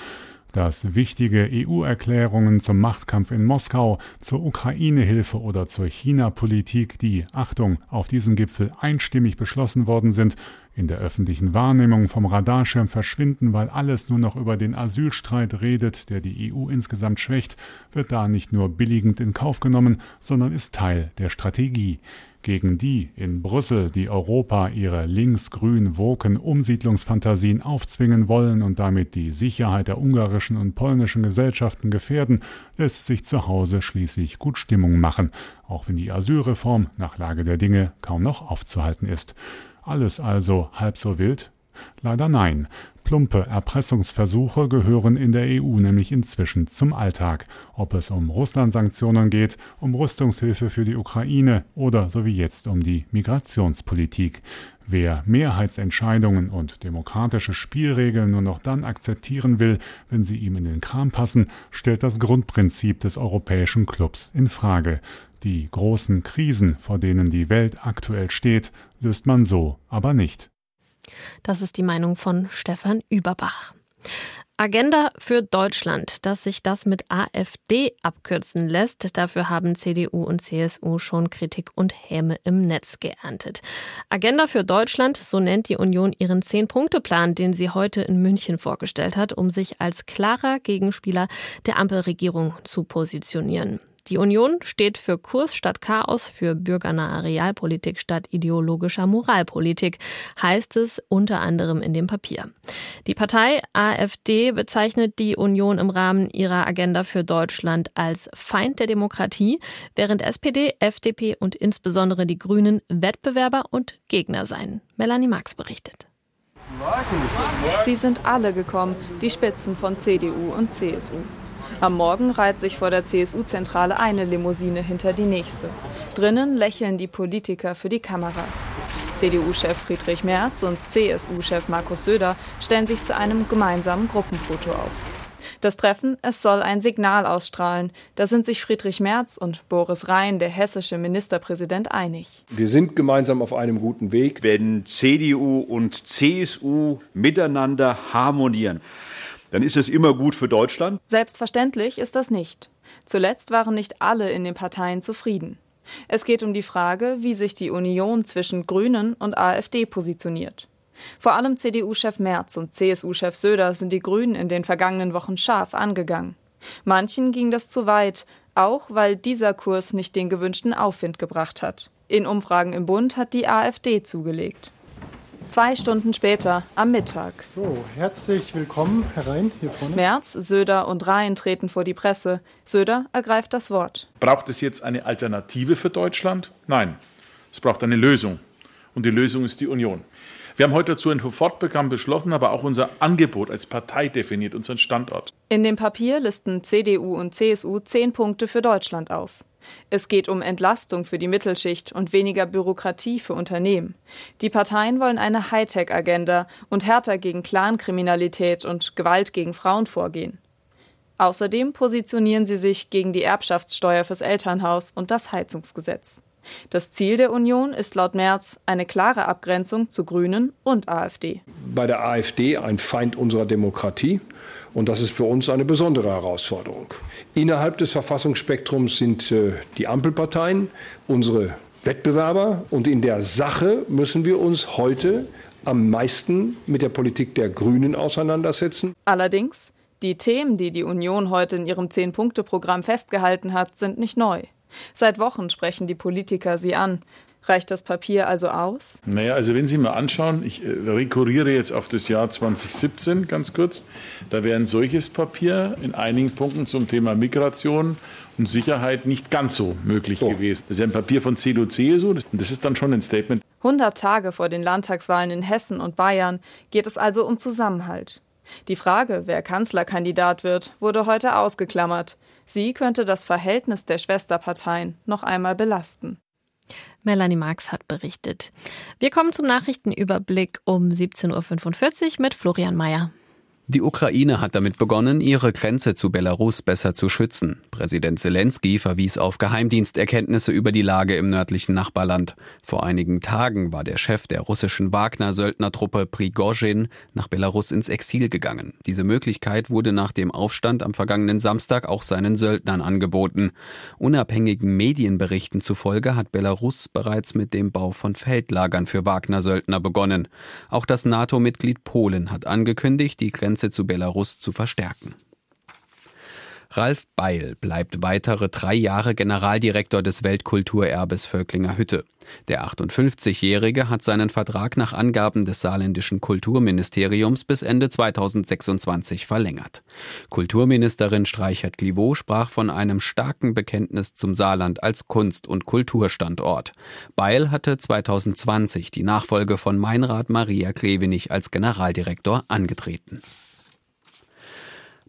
dass 0.58 0.96
wichtige 0.96 1.48
EU-Erklärungen 1.54 2.60
zum 2.62 2.80
Machtkampf 2.80 3.30
in 3.30 3.46
Moskau, 3.46 4.00
zur 4.22 4.44
Ukraine-Hilfe 4.44 5.40
oder 5.40 5.68
zur 5.68 5.86
China-Politik, 5.86 6.98
die, 6.98 7.26
Achtung, 7.32 7.78
auf 7.90 8.08
diesem 8.08 8.36
Gipfel 8.36 8.72
einstimmig 8.80 9.38
beschlossen 9.38 9.86
worden 9.86 10.14
sind, 10.14 10.36
in 10.74 10.88
der 10.88 10.98
öffentlichen 10.98 11.54
Wahrnehmung 11.54 12.08
vom 12.08 12.26
Radarschirm 12.26 12.88
verschwinden, 12.88 13.54
weil 13.54 13.70
alles 13.70 14.10
nur 14.10 14.18
noch 14.18 14.36
über 14.36 14.58
den 14.58 14.74
Asylstreit 14.74 15.62
redet, 15.62 16.10
der 16.10 16.22
die 16.22 16.52
EU 16.52 16.70
insgesamt 16.70 17.20
schwächt, 17.20 17.56
wird 17.92 18.12
da 18.12 18.28
nicht 18.28 18.52
nur 18.52 18.68
billigend 18.68 19.20
in 19.20 19.36
Kauf 19.36 19.60
genommen, 19.60 20.02
sondern 20.22 20.54
ist 20.54 20.74
Teil 20.74 21.12
der 21.20 21.30
Strategie 21.30 22.00
gegen 22.48 22.78
die 22.78 23.10
in 23.18 23.42
Brüssel, 23.42 23.92
die 23.92 24.10
Europa 24.10 24.70
ihre 24.70 25.06
links-grün 25.06 25.98
woken 25.98 26.38
Umsiedlungsfantasien 26.38 27.62
aufzwingen 27.62 28.30
wollen 28.30 28.62
und 28.62 28.80
damit 28.80 29.16
die 29.16 29.34
Sicherheit 29.34 29.90
der 29.90 29.98
ungarischen 29.98 30.56
und 30.56 30.74
polnischen 30.74 31.24
Gesellschaften 31.24 31.92
gefährden, 31.92 32.40
lässt 32.78 33.06
sich 33.06 33.26
zu 33.26 33.50
Hause 33.50 33.82
schließlich 33.82 34.40
gut 34.40 34.58
Stimmung 34.58 34.98
machen, 34.98 35.32
auch 35.68 35.90
wenn 35.90 35.98
die 35.98 36.10
Asylreform 36.10 36.88
nach 36.96 37.18
Lage 37.18 37.44
der 37.44 37.58
Dinge 37.58 37.92
kaum 38.02 38.24
noch 38.24 38.50
aufzuhalten 38.50 39.10
ist. 39.10 39.36
Alles 39.82 40.22
also 40.22 40.70
halb 40.72 40.98
so 40.98 41.20
wild? 41.20 41.52
Leider 42.02 42.30
nein. 42.30 42.70
Plumpe 43.08 43.48
Erpressungsversuche 43.48 44.68
gehören 44.68 45.16
in 45.16 45.32
der 45.32 45.44
EU 45.64 45.80
nämlich 45.80 46.12
inzwischen 46.12 46.68
zum 46.68 46.92
Alltag. 46.92 47.46
Ob 47.74 47.94
es 47.94 48.12
um 48.12 48.30
Russland-Sanktionen 48.30 49.30
geht, 49.30 49.58
um 49.80 49.96
Rüstungshilfe 49.96 50.70
für 50.70 50.84
die 50.84 50.98
Ukraine 50.98 51.64
oder 51.74 52.10
so 52.10 52.26
wie 52.26 52.36
jetzt 52.36 52.68
um 52.68 52.84
die 52.84 53.06
Migrationspolitik. 53.12 54.42
Wer 54.86 55.24
Mehrheitsentscheidungen 55.26 56.50
und 56.50 56.84
demokratische 56.84 57.54
Spielregeln 57.54 58.32
nur 58.32 58.42
noch 58.42 58.60
dann 58.60 58.84
akzeptieren 58.84 59.58
will, 59.60 59.80
wenn 60.10 60.26
sie 60.26 60.36
ihm 60.36 60.58
in 60.58 60.66
den 60.66 60.82
Kram 60.82 61.12
passen, 61.12 61.50
stellt 61.72 62.04
das 62.04 62.20
Grundprinzip 62.20 63.00
des 63.00 63.18
europäischen 63.18 63.86
Clubs 63.86 64.34
in 64.34 64.50
Frage. 64.50 65.00
Die 65.44 65.70
großen 65.72 66.24
Krisen, 66.24 66.76
vor 66.78 67.00
denen 67.00 67.30
die 67.30 67.50
Welt 67.50 67.88
aktuell 67.88 68.30
steht, 68.30 68.74
löst 69.00 69.28
man 69.28 69.46
so 69.46 69.80
aber 69.88 70.14
nicht. 70.14 70.50
Das 71.44 71.62
ist 71.62 71.78
die 71.78 71.84
Meinung 71.84 72.16
von 72.16 72.48
Stefan 72.52 73.02
Überbach. 73.10 73.74
Agenda 74.60 75.12
für 75.20 75.44
Deutschland, 75.44 76.26
dass 76.26 76.44
sich 76.44 76.64
das 76.64 76.88
mit 76.88 77.06
AfD 77.10 77.94
abkürzen 78.02 78.68
lässt. 78.68 79.16
Dafür 79.16 79.52
haben 79.52 79.76
CDU 79.76 80.24
und 80.24 80.42
CSU 80.42 80.98
schon 80.98 81.30
Kritik 81.30 81.70
und 81.76 81.94
Häme 81.96 82.38
im 82.44 82.66
Netz 82.66 83.00
geerntet. 83.00 83.62
Agenda 84.10 84.48
für 84.48 84.64
Deutschland, 84.64 85.16
so 85.16 85.40
nennt 85.40 85.70
die 85.70 85.78
Union 85.78 86.12
ihren 86.18 86.42
Zehn-Punkte-Plan, 86.42 87.36
den 87.36 87.54
sie 87.54 87.70
heute 87.70 88.02
in 88.02 88.20
München 88.24 88.58
vorgestellt 88.58 89.16
hat, 89.16 89.32
um 89.32 89.52
sich 89.52 89.80
als 89.80 90.08
klarer 90.08 90.60
Gegenspieler 90.60 91.28
der 91.68 91.78
Ampelregierung 91.78 92.56
zu 92.64 92.84
positionieren. 92.84 93.80
Die 94.10 94.18
Union 94.18 94.58
steht 94.64 94.98
für 94.98 95.18
Kurs 95.18 95.54
statt 95.54 95.82
Chaos, 95.82 96.28
für 96.28 96.56
bürgernahe 96.56 97.24
Realpolitik 97.24 98.00
statt 98.00 98.28
ideologischer 98.30 99.06
Moralpolitik, 99.06 100.00
heißt 100.42 100.78
es 100.78 101.02
unter 101.10 101.42
anderem 101.42 101.82
in 101.82 101.94
dem 101.94 102.08
Papier. 102.08 102.52
Die 103.06 103.16
Partei 103.16 103.62
AfD 103.74 104.52
bezeichnet 104.54 105.20
die 105.20 105.36
Union 105.36 105.78
im 105.78 105.90
Rahmen 105.90 106.30
ihrer 106.30 106.66
Agenda 106.68 107.04
für 107.04 107.24
Deutschland 107.24 107.92
als 107.96 108.30
Feind 108.34 108.80
der 108.80 108.88
Demokratie, 108.88 109.60
während 109.96 110.22
SPD, 110.22 110.76
FDP 110.80 111.36
und 111.38 111.56
insbesondere 111.56 112.26
die 112.26 112.38
Grünen 112.38 112.82
Wettbewerber 112.88 113.66
und 113.72 114.00
Gegner 114.08 114.46
seien. 114.46 114.82
Melanie 114.96 115.28
Marx 115.28 115.54
berichtet. 115.54 116.08
Sie 117.86 117.96
sind 117.96 118.26
alle 118.26 118.54
gekommen, 118.54 118.96
die 119.22 119.30
Spitzen 119.30 119.76
von 119.76 120.00
CDU 120.00 120.54
und 120.54 120.74
CSU. 120.74 121.18
Am 121.80 121.94
Morgen 121.94 122.32
reiht 122.32 122.60
sich 122.60 122.76
vor 122.76 122.90
der 122.90 123.06
CSU-Zentrale 123.06 124.00
eine 124.00 124.24
Limousine 124.24 124.82
hinter 124.82 125.14
die 125.14 125.26
nächste. 125.26 125.70
Drinnen 126.16 126.58
lächeln 126.58 126.98
die 126.98 127.06
Politiker 127.06 127.76
für 127.76 127.88
die 127.88 128.00
Kameras. 128.00 128.68
CDU-Chef 129.18 129.78
Friedrich 129.78 130.24
Merz 130.24 130.64
und 130.64 130.80
CSU-Chef 130.90 131.68
Markus 131.70 132.06
Söder 132.06 132.36
stellen 132.62 132.88
sich 132.88 133.04
zu 133.04 133.16
einem 133.16 133.48
gemeinsamen 133.48 134.08
Gruppenfoto 134.08 134.72
auf. 134.72 134.90
Das 135.62 135.78
Treffen, 135.78 136.18
es 136.24 136.42
soll 136.42 136.64
ein 136.64 136.82
Signal 136.82 137.28
ausstrahlen. 137.28 137.92
Da 138.16 138.26
sind 138.26 138.48
sich 138.48 138.62
Friedrich 138.62 139.00
Merz 139.00 139.38
und 139.38 139.68
Boris 139.70 140.08
Rhein, 140.08 140.40
der 140.40 140.50
hessische 140.50 140.98
Ministerpräsident, 140.98 141.92
einig. 141.92 142.44
Wir 142.50 142.68
sind 142.68 142.96
gemeinsam 142.96 143.44
auf 143.44 143.54
einem 143.54 143.80
guten 143.80 144.12
Weg. 144.12 144.42
Wenn 144.42 144.86
CDU 144.86 145.60
und 145.60 145.94
CSU 146.08 147.00
miteinander 147.14 147.98
harmonieren, 148.14 148.82
dann 149.52 149.64
ist 149.64 149.78
es 149.78 149.90
immer 149.90 150.14
gut 150.14 150.36
für 150.36 150.48
Deutschland. 150.48 151.02
Selbstverständlich 151.06 152.00
ist 152.00 152.16
das 152.16 152.32
nicht. 152.32 152.70
Zuletzt 153.06 153.52
waren 153.52 153.76
nicht 153.76 154.02
alle 154.02 154.30
in 154.32 154.44
den 154.44 154.54
Parteien 154.54 155.02
zufrieden. 155.02 155.58
Es 156.08 156.26
geht 156.26 156.44
um 156.44 156.54
die 156.54 156.64
Frage, 156.64 157.18
wie 157.20 157.34
sich 157.34 157.56
die 157.56 157.70
Union 157.70 158.26
zwischen 158.26 158.68
Grünen 158.68 159.14
und 159.14 159.38
AfD 159.38 159.86
positioniert. 159.86 160.68
Vor 161.20 161.34
allem 161.34 161.58
CDU-Chef 161.58 162.20
Merz 162.20 162.58
und 162.58 162.74
CSU-Chef 162.74 163.36
Söder 163.36 163.74
sind 163.74 163.94
die 163.94 164.00
Grünen 164.00 164.36
in 164.36 164.50
den 164.50 164.64
vergangenen 164.64 165.14
Wochen 165.14 165.38
scharf 165.38 165.74
angegangen. 165.74 166.36
Manchen 166.86 167.32
ging 167.32 167.52
das 167.52 167.70
zu 167.70 167.86
weit, 167.86 168.26
auch 168.56 168.90
weil 168.90 169.16
dieser 169.16 169.54
Kurs 169.54 169.94
nicht 169.94 170.16
den 170.16 170.30
gewünschten 170.30 170.74
Aufwind 170.74 171.20
gebracht 171.20 171.62
hat. 171.62 171.92
In 172.08 172.26
Umfragen 172.26 172.74
im 172.74 172.86
Bund 172.86 173.18
hat 173.18 173.34
die 173.34 173.48
AfD 173.48 174.02
zugelegt. 174.02 174.72
Zwei 175.50 175.76
Stunden 175.76 176.14
später, 176.14 176.64
am 176.76 176.92
Mittag. 176.92 177.32
So, 177.32 177.84
herzlich 177.96 178.54
willkommen 178.54 179.06
herein 179.16 179.52
hier 179.62 179.70
vorne. 179.70 179.96
Merz, 179.96 180.34
Söder 180.34 180.88
und 180.88 181.08
Rhein 181.08 181.36
treten 181.36 181.70
vor 181.70 181.86
die 181.86 181.94
Presse. 181.94 182.42
Söder 182.66 183.06
ergreift 183.14 183.54
das 183.54 183.72
Wort. 183.72 184.10
Braucht 184.20 184.50
es 184.50 184.60
jetzt 184.60 184.84
eine 184.84 185.06
Alternative 185.06 185.78
für 185.78 185.90
Deutschland? 185.90 186.52
Nein, 186.68 186.98
es 187.52 187.62
braucht 187.62 187.82
eine 187.84 187.96
Lösung. 187.96 188.40
Und 188.94 189.06
die 189.06 189.12
Lösung 189.12 189.46
ist 189.46 189.62
die 189.62 189.68
Union. 189.68 190.02
Wir 190.58 190.66
haben 190.66 190.74
heute 190.74 190.94
dazu 190.94 191.12
ein 191.12 191.20
Sofortprogramm 191.20 191.88
beschlossen, 191.88 192.34
aber 192.34 192.52
auch 192.52 192.64
unser 192.64 192.90
Angebot 193.00 193.50
als 193.50 193.66
Partei 193.66 194.10
definiert 194.10 194.54
unseren 194.54 194.80
Standort. 194.80 195.32
In 195.50 195.64
dem 195.64 195.76
Papier 195.76 196.20
listen 196.20 196.64
CDU 196.64 197.16
und 197.16 197.36
CSU 197.36 197.80
zehn 197.80 198.12
Punkte 198.12 198.48
für 198.48 198.62
Deutschland 198.62 199.12
auf. 199.12 199.44
Es 199.90 200.08
geht 200.08 200.30
um 200.30 200.42
Entlastung 200.42 201.04
für 201.04 201.18
die 201.18 201.28
Mittelschicht 201.28 201.92
und 201.92 202.14
weniger 202.14 202.46
Bürokratie 202.46 203.20
für 203.20 203.34
Unternehmen. 203.34 203.96
Die 204.42 204.50
Parteien 204.50 205.00
wollen 205.00 205.18
eine 205.18 205.52
Hightech-Agenda 205.52 206.48
und 206.70 206.86
härter 206.86 207.18
gegen 207.18 207.44
Clankriminalität 207.44 208.66
und 208.66 208.96
Gewalt 208.96 209.34
gegen 209.34 209.54
Frauen 209.54 209.88
vorgehen. 209.88 210.40
Außerdem 211.18 211.74
positionieren 211.74 212.46
sie 212.46 212.58
sich 212.58 212.90
gegen 212.90 213.12
die 213.12 213.24
Erbschaftssteuer 213.24 214.04
fürs 214.04 214.22
Elternhaus 214.22 214.92
und 214.94 215.10
das 215.10 215.32
Heizungsgesetz. 215.32 216.22
Das 216.70 216.92
Ziel 216.92 217.18
der 217.18 217.32
Union 217.32 217.74
ist 217.74 217.96
laut 217.96 218.16
Merz 218.16 218.60
eine 218.66 218.86
klare 218.86 219.28
Abgrenzung 219.28 219.90
zu 219.90 220.06
Grünen 220.06 220.54
und 220.64 220.90
AfD. 220.90 221.42
Bei 221.74 221.88
der 221.88 222.06
AfD 222.06 222.58
ein 222.58 222.78
Feind 222.78 223.16
unserer 223.16 223.46
Demokratie. 223.46 224.22
Und 224.74 224.90
das 224.90 225.02
ist 225.02 225.12
für 225.12 225.24
uns 225.24 225.50
eine 225.50 225.66
besondere 225.66 226.10
Herausforderung. 226.10 226.88
Innerhalb 227.34 227.78
des 227.78 227.92
Verfassungsspektrums 227.92 228.98
sind 228.98 229.32
äh, 229.32 229.54
die 229.78 229.88
Ampelparteien 229.88 230.70
unsere 231.08 231.56
Wettbewerber. 231.84 232.66
Und 232.70 232.88
in 232.88 233.02
der 233.02 233.22
Sache 233.22 233.84
müssen 233.88 234.26
wir 234.26 234.40
uns 234.40 234.78
heute 234.78 235.28
am 235.66 235.90
meisten 235.90 236.58
mit 236.66 236.82
der 236.82 236.90
Politik 236.90 237.36
der 237.36 237.50
Grünen 237.50 237.96
auseinandersetzen. 237.96 238.94
Allerdings, 239.06 239.74
die 240.02 240.16
Themen, 240.16 240.58
die 240.58 240.72
die 240.72 240.84
Union 240.84 241.30
heute 241.30 241.56
in 241.56 241.66
ihrem 241.66 241.90
Zehn-Punkte-Programm 241.90 242.84
festgehalten 242.84 243.54
hat, 243.54 243.78
sind 243.78 243.98
nicht 243.98 244.16
neu. 244.16 244.44
Seit 244.94 245.20
Wochen 245.20 245.50
sprechen 245.50 245.88
die 245.88 245.96
Politiker 245.96 246.58
sie 246.58 246.76
an. 246.76 247.02
Reicht 247.44 247.72
das 247.72 247.82
Papier 247.82 248.28
also 248.28 248.50
aus? 248.50 249.00
Naja, 249.06 249.34
also 249.34 249.56
wenn 249.56 249.68
Sie 249.68 249.78
mal 249.78 249.92
anschauen, 249.92 250.44
ich 250.46 250.66
äh, 250.66 250.68
rekurriere 250.68 251.50
jetzt 251.50 251.72
auf 251.72 251.88
das 251.88 252.10
Jahr 252.10 252.30
2017 252.30 253.28
ganz 253.28 253.54
kurz, 253.54 253.86
da 254.30 254.44
wäre 254.44 254.58
ein 254.58 254.66
solches 254.66 255.08
Papier 255.08 255.78
in 255.82 255.96
einigen 255.96 256.32
Punkten 256.32 256.68
zum 256.68 256.90
Thema 256.90 257.16
Migration 257.16 257.96
und 258.38 258.50
Sicherheit 258.50 259.06
nicht 259.06 259.32
ganz 259.32 259.56
so 259.56 259.78
möglich 259.86 260.20
so. 260.20 260.28
gewesen. 260.28 260.66
Das 260.68 260.78
ist 260.78 260.84
ein 260.84 260.92
Papier 260.92 261.22
von 261.22 261.38
CDU, 261.38 261.66
CSU 261.66 262.10
und 262.10 262.26
das 262.34 262.52
ist 262.52 262.66
dann 262.66 262.76
schon 262.76 262.94
ein 262.94 263.02
Statement. 263.02 263.42
100 263.60 263.98
Tage 263.98 264.32
vor 264.34 264.50
den 264.50 264.62
Landtagswahlen 264.62 265.32
in 265.32 265.42
Hessen 265.42 265.80
und 265.80 265.96
Bayern 265.96 266.42
geht 266.72 266.86
es 266.86 266.98
also 266.98 267.26
um 267.26 267.38
Zusammenhalt. 267.38 268.22
Die 268.68 268.76
Frage, 268.76 269.24
wer 269.26 269.42
Kanzlerkandidat 269.42 270.44
wird, 270.44 270.74
wurde 270.80 271.06
heute 271.06 271.38
ausgeklammert. 271.38 272.18
Sie 272.48 272.74
könnte 272.74 273.06
das 273.06 273.26
Verhältnis 273.26 273.86
der 273.86 273.98
Schwesterparteien 273.98 274.98
noch 275.06 275.22
einmal 275.22 275.54
belasten. 275.54 276.18
Melanie 277.04 277.36
Marx 277.36 277.72
hat 277.72 277.88
berichtet. 277.88 278.52
Wir 279.00 279.10
kommen 279.10 279.32
zum 279.32 279.46
Nachrichtenüberblick 279.46 280.62
um 280.66 280.90
17.45 280.90 282.04
Uhr 282.04 282.12
mit 282.20 282.34
Florian 282.34 282.76
Mayer. 282.76 283.12
Die 283.70 283.82
Ukraine 283.82 284.40
hat 284.40 284.56
damit 284.56 284.78
begonnen, 284.78 285.20
ihre 285.20 285.52
Grenze 285.52 285.94
zu 285.94 286.10
Belarus 286.10 286.62
besser 286.62 286.94
zu 286.94 287.10
schützen. 287.10 287.60
Präsident 287.70 288.18
Zelensky 288.18 288.80
verwies 288.80 289.18
auf 289.18 289.40
Geheimdiensterkenntnisse 289.40 290.54
über 290.54 290.72
die 290.72 290.82
Lage 290.82 291.18
im 291.18 291.30
nördlichen 291.30 291.76
Nachbarland. 291.76 292.38
Vor 292.64 292.86
einigen 292.86 293.20
Tagen 293.20 293.74
war 293.74 293.84
der 293.84 293.98
Chef 293.98 294.26
der 294.26 294.40
russischen 294.40 294.94
Wagner-Söldnertruppe 294.94 296.06
Prigozhin 296.06 296.88
nach 297.14 297.28
Belarus 297.28 297.72
ins 297.72 297.90
Exil 297.90 298.30
gegangen. 298.30 298.74
Diese 298.86 299.04
Möglichkeit 299.04 299.70
wurde 299.70 299.92
nach 299.92 300.14
dem 300.14 300.32
Aufstand 300.32 300.82
am 300.82 300.94
vergangenen 300.94 301.42
Samstag 301.42 301.90
auch 301.90 302.04
seinen 302.04 302.38
Söldnern 302.38 302.80
angeboten. 302.80 303.52
Unabhängigen 303.98 304.78
Medienberichten 304.78 305.60
zufolge 305.60 306.16
hat 306.16 306.32
Belarus 306.32 306.88
bereits 306.88 307.36
mit 307.36 307.54
dem 307.54 307.74
Bau 307.74 307.92
von 307.92 308.16
Feldlagern 308.16 308.86
für 308.86 309.06
Wagner-Söldner 309.06 309.82
begonnen. 309.82 310.30
Auch 310.70 310.86
das 310.86 311.04
NATO-Mitglied 311.04 311.84
Polen 311.84 312.32
hat 312.32 312.48
angekündigt, 312.48 313.20
die 313.20 313.32
Grenze 313.32 313.57
Grenze 313.58 313.72
zu 313.72 313.88
Belarus 313.88 314.38
zu 314.38 314.52
verstärken. 314.52 315.16
Ralf 316.72 317.08
Beil 317.16 317.56
bleibt 317.60 318.04
weitere 318.04 318.50
drei 318.50 318.76
Jahre 318.76 319.16
Generaldirektor 319.16 320.04
des 320.04 320.24
Weltkulturerbes 320.24 321.26
Völklinger 321.26 321.78
Hütte. 321.78 322.04
Der 322.50 322.68
58-Jährige 322.68 323.90
hat 323.90 324.04
seinen 324.04 324.30
Vertrag 324.30 324.76
nach 324.76 324.92
Angaben 324.92 325.46
des 325.46 325.62
saarländischen 325.62 326.20
Kulturministeriums 326.20 327.46
bis 327.46 327.62
Ende 327.62 327.90
2026 327.90 329.26
verlängert. 329.26 329.82
Kulturministerin 330.30 331.26
Streichert-Clivaux 331.26 332.18
sprach 332.18 332.50
von 332.50 332.70
einem 332.70 333.00
starken 333.00 333.54
Bekenntnis 333.54 334.14
zum 334.14 334.36
Saarland 334.36 334.84
als 334.84 335.08
Kunst- 335.08 335.48
und 335.48 335.66
Kulturstandort. 335.66 336.74
Beil 337.16 337.50
hatte 337.50 337.78
2020 337.78 338.92
die 338.92 339.04
Nachfolge 339.04 339.58
von 339.58 339.78
Meinrad 339.78 340.30
Maria 340.30 340.74
Klevenich 340.74 341.32
als 341.32 341.50
Generaldirektor 341.50 342.44
angetreten. 342.50 343.22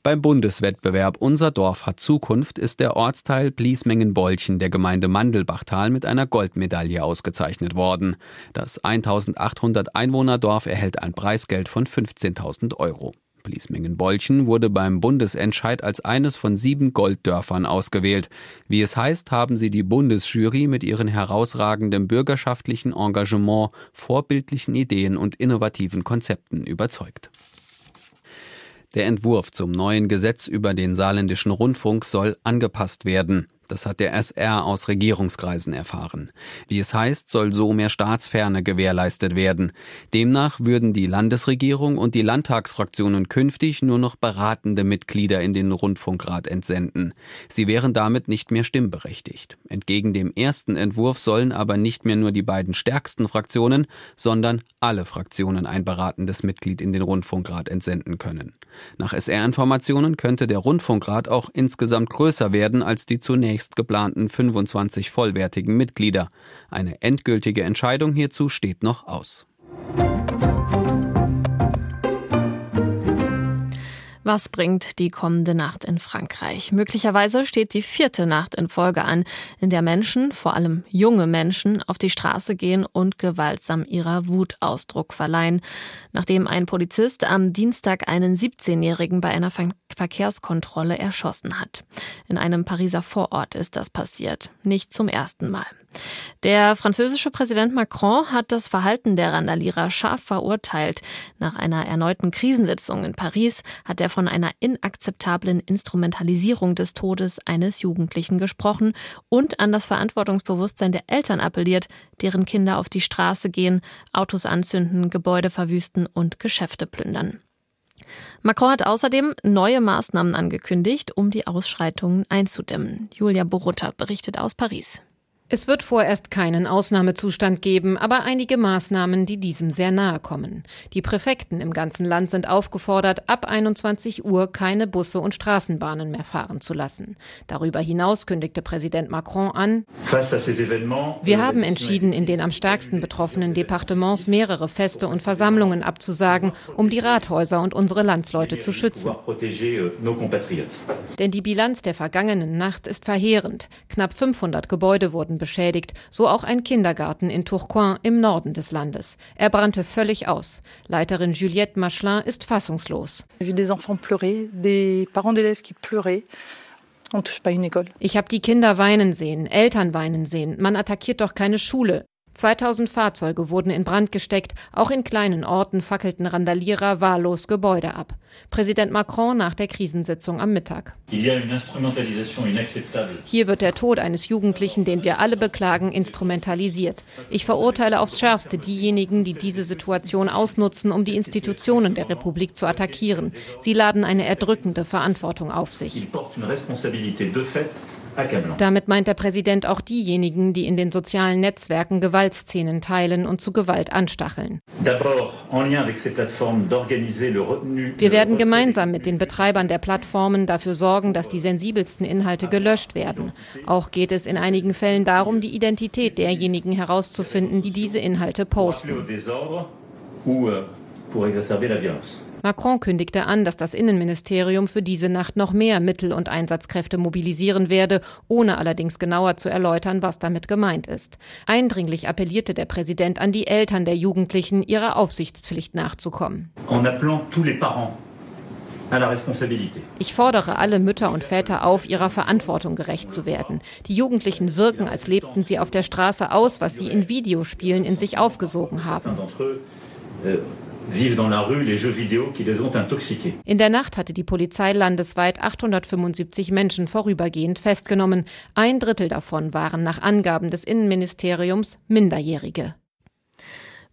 Beim 0.09 0.23
Bundeswettbewerb 0.23 1.19
Unser 1.19 1.51
Dorf 1.51 1.85
hat 1.85 2.01
Zukunft 2.01 2.59
ist 2.59 2.81
der 2.81 2.97
Ortsteil 2.97 3.51
Bliesmengen-Bolchen 3.51 4.59
der 4.59 4.71
Gemeinde 4.71 5.07
Mandelbachtal 5.07 5.91
mit 5.91 6.07
einer 6.07 6.27
Goldmedaille 6.27 7.05
ausgezeichnet 7.05 7.75
worden. 7.75 8.17
Das 8.55 8.83
1800 8.83 9.95
Einwohner-Dorf 9.95 10.65
erhält 10.65 11.03
ein 11.03 11.13
Preisgeld 11.13 11.69
von 11.69 11.85
15.000 11.85 12.77
Euro. 12.77 13.13
Bliesmengen-Bolchen 13.43 14.47
wurde 14.47 14.71
beim 14.71 15.03
Bundesentscheid 15.03 15.85
als 15.85 16.01
eines 16.01 16.37
von 16.37 16.57
sieben 16.57 16.95
Golddörfern 16.95 17.67
ausgewählt. 17.67 18.31
Wie 18.67 18.81
es 18.81 18.97
heißt, 18.97 19.31
haben 19.31 19.59
sie 19.59 19.69
die 19.69 19.83
Bundesjury 19.83 20.69
mit 20.69 20.85
ihren 20.85 21.09
herausragenden 21.09 22.09
bürgerschaftlichen 22.09 22.95
Engagement, 22.95 23.73
vorbildlichen 23.93 24.75
Ideen 24.75 25.19
und 25.19 25.35
innovativen 25.35 26.03
Konzepten 26.03 26.65
überzeugt. 26.65 27.31
Der 28.95 29.07
Entwurf 29.07 29.51
zum 29.51 29.71
neuen 29.71 30.09
Gesetz 30.09 30.47
über 30.47 30.73
den 30.73 30.95
saarländischen 30.95 31.53
Rundfunk 31.53 32.05
soll 32.05 32.37
angepasst 32.43 33.05
werden. 33.05 33.49
Das 33.69 33.85
hat 33.85 34.01
der 34.01 34.15
SR 34.15 34.65
aus 34.65 34.89
Regierungskreisen 34.89 35.75
erfahren. 35.75 36.33
Wie 36.69 36.79
es 36.79 36.95
heißt, 36.95 37.31
soll 37.31 37.53
so 37.53 37.75
mehr 37.75 37.91
Staatsferne 37.91 38.63
gewährleistet 38.63 39.35
werden. 39.35 39.73
Demnach 40.15 40.59
würden 40.59 40.95
die 40.95 41.07
Landesregierung 41.07 41.99
und 41.99 42.15
die 42.15 42.23
Landtagsfraktionen 42.23 43.29
künftig 43.29 43.83
nur 43.83 43.99
noch 43.99 44.17
beratende 44.17 44.85
Mitglieder 44.85 45.43
in 45.43 45.53
den 45.53 45.71
Rundfunkrat 45.71 46.47
entsenden. 46.47 47.13
Sie 47.49 47.67
wären 47.67 47.93
damit 47.93 48.27
nicht 48.27 48.51
mehr 48.51 48.65
stimmberechtigt. 48.65 49.59
Entgegen 49.69 50.15
dem 50.15 50.33
ersten 50.33 50.77
Entwurf 50.77 51.19
sollen 51.19 51.53
aber 51.53 51.77
nicht 51.77 52.07
mehr 52.07 52.17
nur 52.17 52.33
die 52.33 52.43
beiden 52.43 52.73
stärksten 52.73 53.29
Fraktionen, 53.29 53.87
sondern 54.17 54.63
alle 54.81 55.05
Fraktionen 55.05 55.67
ein 55.67 55.85
beratendes 55.85 56.43
Mitglied 56.43 56.81
in 56.81 56.95
den 56.95 57.03
Rundfunkrat 57.03 57.69
entsenden 57.69 58.17
können. 58.17 58.55
Nach 58.97 59.13
SR-Informationen 59.13 60.17
könnte 60.17 60.47
der 60.47 60.59
Rundfunkrat 60.59 61.29
auch 61.29 61.51
insgesamt 61.53 62.11
größer 62.11 62.53
werden 62.53 62.83
als 62.83 63.07
die 63.07 63.19
zunächst 63.19 63.58
zunächst 63.59 63.75
geplanten 63.75 64.29
25 64.29 65.11
vollwertigen 65.11 65.77
Mitglieder. 65.77 66.29
Eine 66.71 67.03
endgültige 67.03 67.65
Entscheidung 67.65 68.13
hierzu 68.13 68.49
steht 68.49 68.85
noch 68.85 69.09
aus. 69.09 69.47
Was 74.29 74.51
bringt 74.51 74.99
die 74.99 75.09
kommende 75.09 75.55
Nacht 75.55 75.87
in 75.87 75.99
Frankreich? 75.99 76.71
Möglicherweise 76.71 77.47
steht 77.47 77.73
die 77.73 77.81
vierte 77.81 78.27
Nacht 78.27 78.57
in 78.57 78.69
Folge 78.69 79.07
an, 79.07 79.25
in 79.59 79.71
der 79.71 79.81
Menschen, 79.81 80.33
vor 80.33 80.53
allem 80.53 80.85
junge 80.91 81.27
Menschen, 81.27 81.83
auf 81.85 81.97
die 81.97 82.11
Straße 82.11 82.55
gehen 82.55 82.85
und 82.85 83.19
gewaltsam 83.19 83.87
ihrer 83.89 84.29
Wut 84.29 84.59
Ausdruck 84.61 85.15
verleihen. 85.15 85.63
Nachdem 86.13 86.47
ein 86.47 86.67
Polizist 86.67 87.25
am 87.25 87.55
Dienstag 87.55 88.07
einen 88.07 88.37
17-Jährigen 88.37 89.23
bei 89.23 89.31
einer 89.31 89.51
Verkehrskontrolle 89.97 90.99
erschossen 90.99 91.59
hat. 91.59 91.85
In 92.27 92.37
einem 92.37 92.67
Pariser 92.67 93.01
Vorort 93.01 93.55
ist 93.55 93.77
das 93.77 93.89
passiert. 93.89 94.51
Nicht 94.63 94.93
zum 94.93 95.09
ersten 95.09 95.49
Mal. 95.49 95.65
Der 96.45 96.77
französische 96.77 97.31
Präsident 97.31 97.75
Macron 97.75 98.31
hat 98.31 98.53
das 98.53 98.69
Verhalten 98.69 99.17
der 99.17 99.33
Randalierer 99.33 99.91
scharf 99.91 100.23
verurteilt. 100.23 101.01
Nach 101.39 101.57
einer 101.57 101.85
erneuten 101.87 102.31
Krisensitzung 102.31 103.05
in 103.05 103.15
Paris 103.15 103.63
hat 103.85 104.01
er 104.01 104.09
von 104.09 104.29
einer 104.29 104.53
inakzeptablen 104.61 105.61
Instrumentalisierung 105.61 106.77
des 106.77 106.95
Todes 106.95 107.41
eines 107.45 107.83
Jugendlichen 107.83 108.39
gesprochen 108.39 108.93
und 109.29 109.59
an 109.59 109.73
das 109.73 109.87
Verantwortungsbewusstsein 109.87 110.93
der 110.93 111.03
Eltern 111.09 111.41
appelliert, 111.41 111.87
deren 112.23 112.45
Kinder 112.45 112.79
auf 112.79 112.89
die 112.89 113.01
Straße 113.01 113.51
gehen, 113.51 113.81
Autos 114.13 114.47
anzünden, 114.47 115.11
Gebäude 115.11 115.51
verwüsten 115.51 116.07
und 116.07 116.39
Geschäfte 116.39 116.87
plündern. 116.87 117.41
Macron 118.43 118.71
hat 118.71 118.87
außerdem 118.87 119.35
neue 119.43 119.81
Maßnahmen 119.81 120.37
angekündigt, 120.37 121.17
um 121.17 121.31
die 121.31 121.49
Ausschreitungen 121.49 122.25
einzudämmen. 122.29 123.11
Julia 123.13 123.43
Borutta 123.43 123.93
berichtet 123.97 124.39
aus 124.39 124.55
Paris. 124.55 125.03
Es 125.51 125.67
wird 125.67 125.83
vorerst 125.83 126.31
keinen 126.31 126.67
Ausnahmezustand 126.67 127.63
geben, 127.63 127.97
aber 127.97 128.23
einige 128.23 128.59
Maßnahmen, 128.59 129.25
die 129.25 129.39
diesem 129.39 129.71
sehr 129.71 129.91
nahe 129.91 130.21
kommen. 130.21 130.65
Die 130.93 131.01
Präfekten 131.01 131.63
im 131.63 131.73
ganzen 131.73 132.05
Land 132.05 132.29
sind 132.29 132.47
aufgefordert, 132.47 133.31
ab 133.31 133.47
21 133.47 134.27
Uhr 134.27 134.53
keine 134.53 134.87
Busse 134.87 135.21
und 135.21 135.35
Straßenbahnen 135.35 136.11
mehr 136.11 136.25
fahren 136.25 136.61
zu 136.61 136.75
lassen. 136.75 137.17
Darüber 137.47 137.81
hinaus 137.81 138.27
kündigte 138.27 138.61
Präsident 138.61 139.11
Macron 139.11 139.51
an, 139.51 139.87
wir 141.23 141.39
haben 141.39 141.63
entschieden, 141.63 142.13
in 142.13 142.27
den 142.27 142.43
am 142.43 142.51
stärksten 142.51 143.01
betroffenen 143.01 143.55
Departements 143.55 144.27
mehrere 144.27 144.69
Feste 144.69 145.09
und 145.09 145.23
Versammlungen 145.23 145.83
abzusagen, 145.83 146.53
um 146.77 146.91
die 146.91 146.99
Rathäuser 146.99 147.63
und 147.63 147.73
unsere 147.73 148.03
Landsleute 148.03 148.61
zu 148.61 148.73
schützen. 148.73 149.13
Denn 151.19 151.31
die 151.31 151.43
Bilanz 151.43 151.81
der 151.81 151.95
vergangenen 151.95 152.59
Nacht 152.59 152.87
ist 152.87 153.07
verheerend. 153.07 153.71
Knapp 153.89 154.13
500 154.13 154.69
Gebäude 154.69 155.15
wurden 155.15 155.38
beschädigt, 155.39 155.95
so 156.11 156.29
auch 156.29 156.45
ein 156.45 156.65
Kindergarten 156.65 157.31
in 157.31 157.45
Tourcoing 157.45 157.99
im 158.03 158.21
Norden 158.21 158.53
des 158.53 158.71
Landes. 158.71 159.17
Er 159.37 159.51
brannte 159.51 159.85
völlig 159.85 160.29
aus. 160.29 160.61
Leiterin 160.89 161.33
Juliette 161.33 161.79
Machelin 161.79 162.23
ist 162.25 162.45
fassungslos. 162.45 163.23
Ich 167.99 168.17
habe 168.17 168.29
die 168.29 168.41
Kinder 168.41 168.77
weinen 168.77 169.15
sehen, 169.15 169.47
Eltern 169.47 169.95
weinen 169.95 170.27
sehen. 170.27 170.57
Man 170.61 170.77
attackiert 170.77 171.21
doch 171.21 171.35
keine 171.35 171.59
Schule. 171.59 172.08
2000 172.39 172.89
Fahrzeuge 172.89 173.51
wurden 173.51 173.71
in 173.71 173.83
Brand 173.83 174.13
gesteckt, 174.13 174.55
auch 174.73 174.93
in 174.93 175.03
kleinen 175.03 175.45
Orten 175.45 175.81
fackelten 175.81 176.25
Randalierer 176.25 177.01
wahllos 177.01 177.49
Gebäude 177.49 177.95
ab. 177.95 178.15
Präsident 178.51 178.93
Macron 178.93 179.37
nach 179.37 179.55
der 179.55 179.67
Krisensitzung 179.67 180.41
am 180.41 180.53
Mittag. 180.53 180.95
Hier 183.25 183.49
wird 183.49 183.61
der 183.61 183.75
Tod 183.75 183.99
eines 183.99 184.29
Jugendlichen, 184.29 184.85
den 184.85 185.03
wir 185.03 185.19
alle 185.19 185.37
beklagen, 185.37 185.91
instrumentalisiert. 185.91 187.03
Ich 187.29 187.45
verurteile 187.45 187.99
aufs 187.99 188.21
schärfste 188.21 188.57
diejenigen, 188.57 189.25
die 189.25 189.35
diese 189.35 189.65
Situation 189.65 190.29
ausnutzen, 190.29 190.93
um 190.93 191.05
die 191.05 191.17
Institutionen 191.17 191.97
der 191.97 192.09
Republik 192.09 192.57
zu 192.57 192.67
attackieren. 192.67 193.33
Sie 193.61 193.73
laden 193.73 194.05
eine 194.05 194.25
erdrückende 194.25 194.85
Verantwortung 194.85 195.51
auf 195.51 195.73
sich. 195.73 196.07
Damit 198.59 198.89
meint 198.89 199.07
der 199.07 199.15
Präsident 199.15 199.67
auch 199.67 199.81
diejenigen, 199.81 200.53
die 200.53 200.67
in 200.67 200.77
den 200.77 200.91
sozialen 200.91 201.41
Netzwerken 201.41 202.01
Gewaltszenen 202.01 202.81
teilen 202.81 203.27
und 203.27 203.41
zu 203.41 203.53
Gewalt 203.53 203.93
anstacheln. 203.93 204.61
Wir 207.99 208.13
werden 208.13 208.39
gemeinsam 208.39 208.91
mit 208.91 209.07
den 209.07 209.19
Betreibern 209.19 209.69
der 209.69 209.79
Plattformen 209.79 210.47
dafür 210.47 210.75
sorgen, 210.75 211.13
dass 211.15 211.29
die 211.29 211.41
sensibelsten 211.41 212.05
Inhalte 212.05 212.49
gelöscht 212.49 212.95
werden. 212.95 213.33
Auch 213.67 213.91
geht 213.91 214.13
es 214.13 214.27
in 214.27 214.37
einigen 214.37 214.75
Fällen 214.75 215.05
darum, 215.05 215.41
die 215.41 215.55
Identität 215.55 216.19
derjenigen 216.19 216.73
herauszufinden, 216.73 217.63
die 217.63 217.71
diese 217.71 217.99
Inhalte 217.99 218.45
posten. 218.45 219.07
Macron 222.43 222.81
kündigte 222.81 223.27
an, 223.27 223.45
dass 223.45 223.57
das 223.57 223.75
Innenministerium 223.75 224.69
für 224.69 224.83
diese 224.83 225.09
Nacht 225.09 225.37
noch 225.37 225.53
mehr 225.53 225.81
Mittel 225.81 226.13
und 226.13 226.29
Einsatzkräfte 226.29 226.99
mobilisieren 226.99 227.71
werde, 227.71 228.01
ohne 228.29 228.59
allerdings 228.59 228.99
genauer 228.99 229.37
zu 229.37 229.49
erläutern, 229.49 230.03
was 230.03 230.19
damit 230.19 230.49
gemeint 230.49 230.87
ist. 230.87 231.19
Eindringlich 231.47 232.09
appellierte 232.09 232.55
der 232.55 232.65
Präsident 232.65 233.21
an 233.21 233.33
die 233.33 233.47
Eltern 233.47 233.85
der 233.85 233.97
Jugendlichen, 233.97 234.63
ihrer 234.63 234.97
Aufsichtspflicht 234.97 235.75
nachzukommen. 235.75 236.51
Ich 239.99 240.15
fordere 240.15 240.57
alle 240.57 240.79
Mütter 240.79 241.11
und 241.13 241.23
Väter 241.23 241.67
auf, 241.67 241.89
ihrer 241.89 242.09
Verantwortung 242.09 242.75
gerecht 242.75 243.11
zu 243.13 243.27
werden. 243.27 243.61
Die 243.87 243.95
Jugendlichen 243.95 244.57
wirken, 244.57 244.89
als 244.89 245.09
lebten 245.09 245.45
sie 245.45 245.59
auf 245.59 245.71
der 245.71 245.83
Straße 245.83 246.33
aus, 246.33 246.61
was 246.61 246.79
sie 246.79 246.89
in 246.89 247.09
Videospielen 247.09 247.85
in 247.85 247.97
sich 247.97 248.17
aufgesogen 248.17 248.87
haben. 248.87 249.19
In 253.45 253.59
der 253.59 253.69
Nacht 253.69 253.97
hatte 253.97 254.13
die 254.13 254.25
Polizei 254.25 254.73
landesweit 254.73 255.41
875 255.41 256.51
Menschen 256.51 256.87
vorübergehend 256.87 257.59
festgenommen. 257.59 258.25
Ein 258.55 258.81
Drittel 258.81 259.09
davon 259.09 259.53
waren 259.53 259.83
nach 259.83 260.01
Angaben 260.01 260.51
des 260.51 260.65
Innenministeriums 260.65 261.79
Minderjährige. 261.89 262.75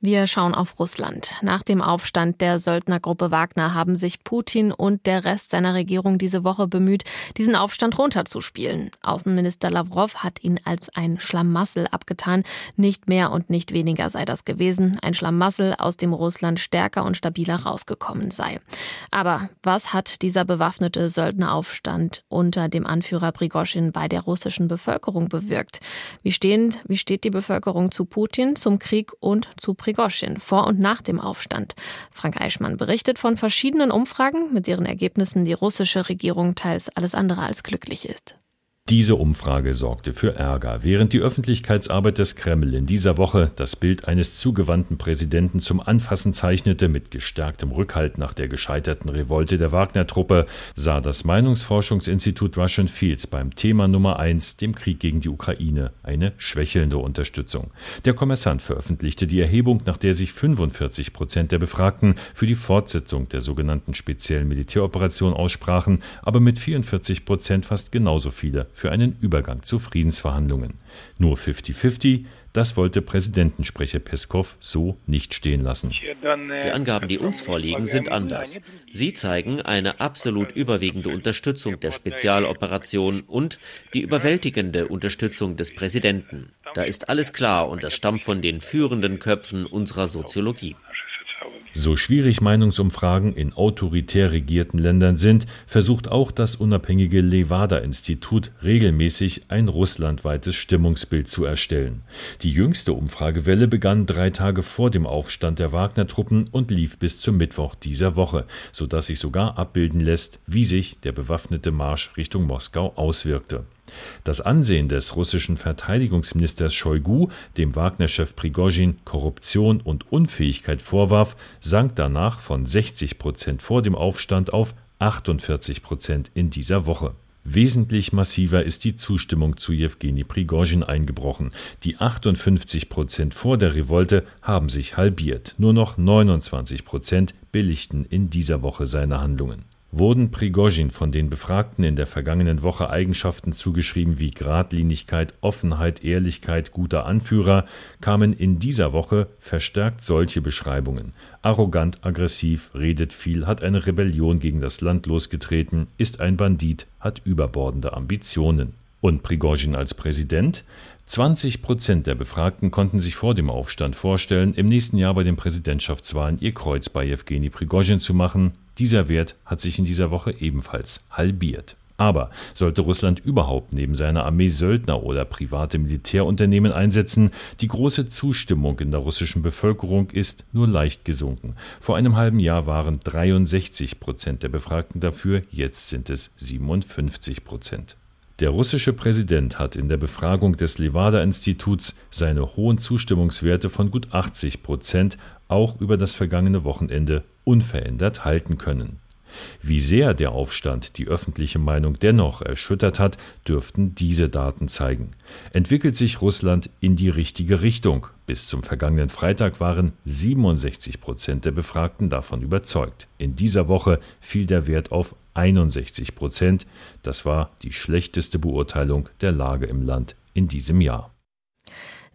Wir 0.05 0.27
schauen 0.27 0.53
auf 0.53 0.77
Russland. 0.77 1.33
Nach 1.41 1.63
dem 1.63 1.81
Aufstand 1.81 2.39
der 2.39 2.59
Söldnergruppe 2.59 3.31
Wagner 3.31 3.73
haben 3.73 3.95
sich 3.95 4.23
Putin 4.23 4.71
und 4.71 5.07
der 5.07 5.25
Rest 5.25 5.49
seiner 5.49 5.73
Regierung 5.73 6.19
diese 6.19 6.43
Woche 6.43 6.67
bemüht, 6.67 7.05
diesen 7.37 7.55
Aufstand 7.55 7.97
runterzuspielen. 7.97 8.91
Außenminister 9.01 9.71
Lavrov 9.71 10.17
hat 10.17 10.43
ihn 10.43 10.59
als 10.63 10.89
ein 10.89 11.19
Schlamassel 11.19 11.87
abgetan. 11.87 12.43
Nicht 12.75 13.09
mehr 13.09 13.31
und 13.31 13.49
nicht 13.49 13.73
weniger 13.73 14.11
sei 14.11 14.25
das 14.25 14.45
gewesen. 14.45 14.99
Ein 15.01 15.15
Schlamassel, 15.15 15.73
aus 15.75 15.97
dem 15.97 16.13
Russland 16.13 16.59
stärker 16.59 17.03
und 17.03 17.17
stabiler 17.17 17.63
rausgekommen 17.63 18.29
sei. 18.29 18.59
Aber 19.09 19.49
was 19.63 19.91
hat 19.91 20.21
dieser 20.21 20.45
bewaffnete 20.45 21.09
Söldneraufstand 21.09 22.23
unter 22.27 22.69
dem 22.69 22.85
Anführer 22.85 23.31
Prigoschin 23.31 23.91
bei 23.91 24.07
der 24.07 24.21
russischen 24.21 24.67
Bevölkerung 24.67 25.29
bewirkt? 25.29 25.79
Wie, 26.21 26.31
stehen, 26.31 26.75
wie 26.87 26.97
steht 26.97 27.23
die 27.23 27.31
Bevölkerung 27.31 27.89
zu 27.89 28.05
Putin, 28.05 28.55
zum 28.55 28.77
Krieg 28.77 29.11
und 29.19 29.49
zu 29.59 29.73
Prigoschin? 29.73 29.94
Prigoschin 29.95 30.39
vor 30.39 30.67
und 30.67 30.79
nach 30.79 31.01
dem 31.01 31.21
Aufstand. 31.21 31.73
Frank 32.11 32.41
Eichmann 32.41 32.75
berichtet 32.75 33.17
von 33.17 33.37
verschiedenen 33.37 33.91
Umfragen, 33.91 34.53
mit 34.53 34.67
deren 34.67 34.85
Ergebnissen 34.85 35.45
die 35.45 35.53
russische 35.53 36.09
Regierung 36.09 36.55
teils 36.55 36.89
alles 36.89 37.15
andere 37.15 37.41
als 37.43 37.63
glücklich 37.63 38.07
ist. 38.07 38.37
Diese 38.87 39.15
Umfrage 39.15 39.73
sorgte 39.73 40.13
für 40.13 40.35
Ärger, 40.35 40.83
während 40.83 41.11
die 41.11 41.19
Öffentlichkeitsarbeit 41.19 42.19
des 42.19 42.35
Kreml 42.35 42.75
in 42.75 42.85
dieser 42.85 43.17
Woche 43.17 43.49
das 43.55 43.75
Bild 43.75 44.07
eines 44.07 44.37
zugewandten 44.37 44.99
Präsidenten 44.99 45.59
zum 45.59 45.81
Anfassen 45.81 46.33
zeichnete 46.33 46.87
mit 46.87 47.09
gestärktem 47.09 47.71
Rückhalt 47.71 48.19
nach 48.19 48.35
der 48.35 48.47
gescheiterten 48.47 49.09
Revolte 49.09 49.57
der 49.57 49.71
Wagner-Truppe, 49.71 50.45
sah 50.75 51.01
das 51.01 51.23
Meinungsforschungsinstitut 51.23 52.59
Russian 52.59 52.87
Fields 52.87 53.25
beim 53.25 53.55
Thema 53.55 53.87
Nummer 53.87 54.19
eins, 54.19 54.55
dem 54.55 54.75
Krieg 54.75 54.99
gegen 54.99 55.19
die 55.19 55.29
Ukraine, 55.29 55.91
eine 56.03 56.33
schwächelnde 56.37 56.99
Unterstützung. 56.99 57.71
Der 58.05 58.13
Kommersant 58.13 58.61
veröffentlichte 58.61 59.25
die 59.25 59.41
Erhebung, 59.41 59.81
nach 59.87 59.97
der 59.97 60.13
sich 60.13 60.31
45 60.31 61.11
Prozent 61.11 61.51
der 61.51 61.57
Befragten 61.57 62.13
für 62.35 62.45
die 62.45 62.53
Fortsetzung 62.53 63.29
der 63.29 63.41
sogenannten 63.41 63.95
speziellen 63.95 64.47
Militäroperation 64.47 65.33
aussprachen, 65.33 66.03
aber 66.21 66.39
mit 66.39 66.59
44 66.59 67.25
Prozent 67.25 67.65
fast 67.65 67.91
genauso 67.91 68.29
viele 68.29 68.67
für 68.75 68.91
einen 68.91 69.17
Übergang 69.21 69.63
zu 69.63 69.79
Friedensverhandlungen. 69.79 70.73
Nur 71.17 71.37
50-50, 71.37 72.25
das 72.51 72.75
wollte 72.75 73.01
Präsidentensprecher 73.01 73.99
Peskov 73.99 74.57
so 74.59 74.97
nicht 75.07 75.33
stehen 75.33 75.61
lassen. 75.61 75.91
Die 75.91 76.71
Angaben, 76.71 77.07
die 77.07 77.17
uns 77.17 77.39
vorliegen, 77.39 77.85
sind 77.85 78.11
anders. 78.11 78.59
Sie 78.91 79.13
zeigen 79.13 79.61
eine 79.61 80.01
absolut 80.01 80.51
überwiegende 80.51 81.09
Unterstützung 81.09 81.79
der 81.79 81.91
Spezialoperation 81.91 83.21
und 83.21 83.59
die 83.93 84.01
überwältigende 84.01 84.89
Unterstützung 84.89 85.55
des 85.55 85.73
Präsidenten. 85.73 86.51
Da 86.73 86.83
ist 86.83 87.07
alles 87.07 87.31
klar 87.31 87.69
und 87.69 87.83
das 87.83 87.93
stammt 87.93 88.23
von 88.23 88.41
den 88.41 88.59
führenden 88.59 89.19
Köpfen 89.19 89.65
unserer 89.65 90.09
Soziologie. 90.09 90.75
So 91.77 91.97
schwierig 91.97 92.39
Meinungsumfragen 92.39 93.35
in 93.35 93.51
autoritär 93.51 94.31
regierten 94.31 94.77
Ländern 94.77 95.17
sind, 95.17 95.45
versucht 95.67 96.07
auch 96.07 96.31
das 96.31 96.55
unabhängige 96.55 97.19
Levada-Institut 97.19 98.53
regelmäßig 98.63 99.41
ein 99.49 99.67
russlandweites 99.67 100.55
Stimmungsbild 100.55 101.27
zu 101.27 101.43
erstellen. 101.43 102.03
Die 102.43 102.51
jüngste 102.53 102.93
Umfragewelle 102.93 103.67
begann 103.67 104.05
drei 104.05 104.29
Tage 104.29 104.63
vor 104.63 104.89
dem 104.89 105.05
Aufstand 105.05 105.59
der 105.59 105.73
Wagner-Truppen 105.73 106.45
und 106.49 106.71
lief 106.71 106.97
bis 106.97 107.19
zum 107.19 107.35
Mittwoch 107.35 107.75
dieser 107.75 108.15
Woche, 108.15 108.45
sodass 108.71 109.07
sich 109.07 109.19
sogar 109.19 109.57
abbilden 109.57 109.99
lässt, 109.99 110.39
wie 110.47 110.63
sich 110.63 111.01
der 111.01 111.11
bewaffnete 111.11 111.73
Marsch 111.73 112.15
Richtung 112.15 112.47
Moskau 112.47 112.93
auswirkte. 112.95 113.65
Das 114.23 114.41
Ansehen 114.41 114.87
des 114.87 115.15
russischen 115.15 115.57
Verteidigungsministers 115.57 116.73
Shoigu, 116.73 117.29
dem 117.57 117.75
Wagner-Chef 117.75 118.35
Prigozhin 118.35 118.97
Korruption 119.05 119.81
und 119.81 120.11
Unfähigkeit 120.11 120.81
vorwarf, 120.81 121.35
sank 121.59 121.95
danach 121.95 122.39
von 122.39 122.65
60 122.65 123.17
Prozent 123.17 123.61
vor 123.61 123.81
dem 123.81 123.95
Aufstand 123.95 124.53
auf 124.53 124.73
48 124.99 125.83
Prozent 125.83 126.31
in 126.33 126.49
dieser 126.49 126.85
Woche. 126.85 127.13
Wesentlich 127.47 128.11
massiver 128.11 128.63
ist 128.63 128.83
die 128.85 128.95
Zustimmung 128.95 129.57
zu 129.57 129.71
Jewgeni 129.71 130.23
Prigozhin 130.23 130.81
eingebrochen. 130.81 131.51
Die 131.83 131.97
58 131.97 132.89
Prozent 132.89 133.35
vor 133.35 133.59
der 133.59 133.75
Revolte 133.75 134.25
haben 134.41 134.67
sich 134.67 134.97
halbiert. 134.97 135.53
Nur 135.59 135.71
noch 135.71 135.95
29 135.95 136.85
Prozent 136.85 137.35
billigten 137.51 138.03
in 138.03 138.31
dieser 138.31 138.63
Woche 138.63 138.87
seine 138.87 139.21
Handlungen 139.21 139.63
wurden 139.97 140.29
Prigozhin 140.29 140.91
von 140.91 141.11
den 141.11 141.29
Befragten 141.29 141.83
in 141.85 141.95
der 141.95 142.05
vergangenen 142.05 142.63
Woche 142.63 142.89
Eigenschaften 142.89 143.53
zugeschrieben 143.53 144.19
wie 144.19 144.29
Gradlinigkeit, 144.29 145.33
Offenheit, 145.41 146.03
Ehrlichkeit, 146.03 146.73
guter 146.73 147.05
Anführer, 147.05 147.65
kamen 148.01 148.33
in 148.33 148.59
dieser 148.59 148.91
Woche 148.91 149.27
verstärkt 149.39 150.05
solche 150.05 150.41
Beschreibungen. 150.41 151.13
Arrogant, 151.41 152.03
aggressiv, 152.05 152.71
redet 152.73 153.13
viel, 153.13 153.47
hat 153.47 153.63
eine 153.63 153.87
Rebellion 153.87 154.39
gegen 154.39 154.59
das 154.59 154.81
Land 154.81 155.05
losgetreten, 155.05 155.87
ist 155.97 156.19
ein 156.19 156.35
Bandit, 156.35 156.87
hat 156.99 157.21
überbordende 157.23 157.93
Ambitionen. 157.93 158.73
Und 159.05 159.21
Prigozhin 159.21 159.75
als 159.75 159.93
Präsident? 159.93 160.63
20 161.05 161.61
Prozent 161.61 162.07
der 162.07 162.15
Befragten 162.15 162.71
konnten 162.71 162.99
sich 162.99 163.13
vor 163.13 163.35
dem 163.35 163.51
Aufstand 163.51 163.95
vorstellen, 163.95 164.53
im 164.53 164.67
nächsten 164.67 164.97
Jahr 164.97 165.13
bei 165.13 165.23
den 165.23 165.35
Präsidentschaftswahlen 165.35 166.39
ihr 166.41 166.55
Kreuz 166.55 166.89
bei 166.89 167.03
Jewgeni 167.05 167.51
Prigozhin 167.51 167.99
zu 167.99 168.15
machen. 168.15 168.53
Dieser 168.79 169.07
Wert 169.07 169.35
hat 169.45 169.61
sich 169.61 169.77
in 169.77 169.85
dieser 169.85 170.09
Woche 170.09 170.33
ebenfalls 170.39 171.03
halbiert. 171.11 171.75
Aber 171.97 172.31
sollte 172.55 172.81
Russland 172.81 173.19
überhaupt 173.23 173.73
neben 173.73 173.93
seiner 173.93 174.25
Armee 174.25 174.47
Söldner 174.47 175.03
oder 175.03 175.23
private 175.23 175.77
Militärunternehmen 175.77 176.71
einsetzen, 176.71 177.29
die 177.61 177.67
große 177.67 178.09
Zustimmung 178.09 178.79
in 178.79 178.89
der 178.89 179.01
russischen 179.01 179.43
Bevölkerung 179.43 180.09
ist 180.09 180.45
nur 180.51 180.67
leicht 180.67 181.05
gesunken. 181.05 181.53
Vor 181.79 181.95
einem 181.95 182.15
halben 182.15 182.39
Jahr 182.39 182.65
waren 182.65 182.99
63 183.03 183.99
Prozent 183.99 184.41
der 184.41 184.49
Befragten 184.49 184.99
dafür, 184.99 185.43
jetzt 185.51 185.89
sind 185.89 186.09
es 186.09 186.33
57 186.37 187.43
Prozent. 187.43 187.97
Der 188.41 188.49
russische 188.49 188.91
Präsident 188.91 189.59
hat 189.59 189.77
in 189.77 189.87
der 189.87 189.95
Befragung 189.95 190.57
des 190.57 190.77
Levada-Instituts 190.77 191.95
seine 192.11 192.57
hohen 192.57 192.77
Zustimmungswerte 192.77 193.69
von 193.69 193.91
gut 193.91 194.13
80 194.13 194.61
Prozent 194.61 195.17
auch 195.47 195.79
über 195.79 195.95
das 195.95 196.13
vergangene 196.13 196.65
Wochenende 196.65 197.23
unverändert 197.45 198.25
halten 198.25 198.57
können. 198.57 198.99
Wie 199.61 199.79
sehr 199.79 200.13
der 200.13 200.31
Aufstand 200.31 200.97
die 200.97 201.07
öffentliche 201.07 201.59
Meinung 201.59 201.99
dennoch 201.99 202.41
erschüttert 202.41 202.99
hat, 202.99 203.17
dürften 203.47 203.95
diese 203.95 204.29
Daten 204.29 204.67
zeigen. 204.67 205.11
Entwickelt 205.53 205.95
sich 205.95 206.21
Russland 206.21 206.69
in 206.79 206.95
die 206.95 207.09
richtige 207.09 207.61
Richtung? 207.61 208.07
Bis 208.25 208.47
zum 208.47 208.63
vergangenen 208.63 209.09
Freitag 209.09 209.59
waren 209.59 209.93
67 210.05 210.99
Prozent 210.99 211.45
der 211.45 211.51
Befragten 211.51 212.09
davon 212.09 212.41
überzeugt. 212.41 213.07
In 213.17 213.35
dieser 213.35 213.67
Woche 213.67 213.99
fiel 214.19 214.45
der 214.45 214.67
Wert 214.67 214.91
auf 214.91 215.15
61 215.35 216.15
Prozent. 216.15 216.65
Das 217.03 217.25
war 217.25 217.51
die 217.61 217.71
schlechteste 217.71 218.39
Beurteilung 218.39 219.09
der 219.21 219.31
Lage 219.31 219.65
im 219.67 219.81
Land 219.81 220.15
in 220.33 220.47
diesem 220.47 220.81
Jahr. 220.81 221.13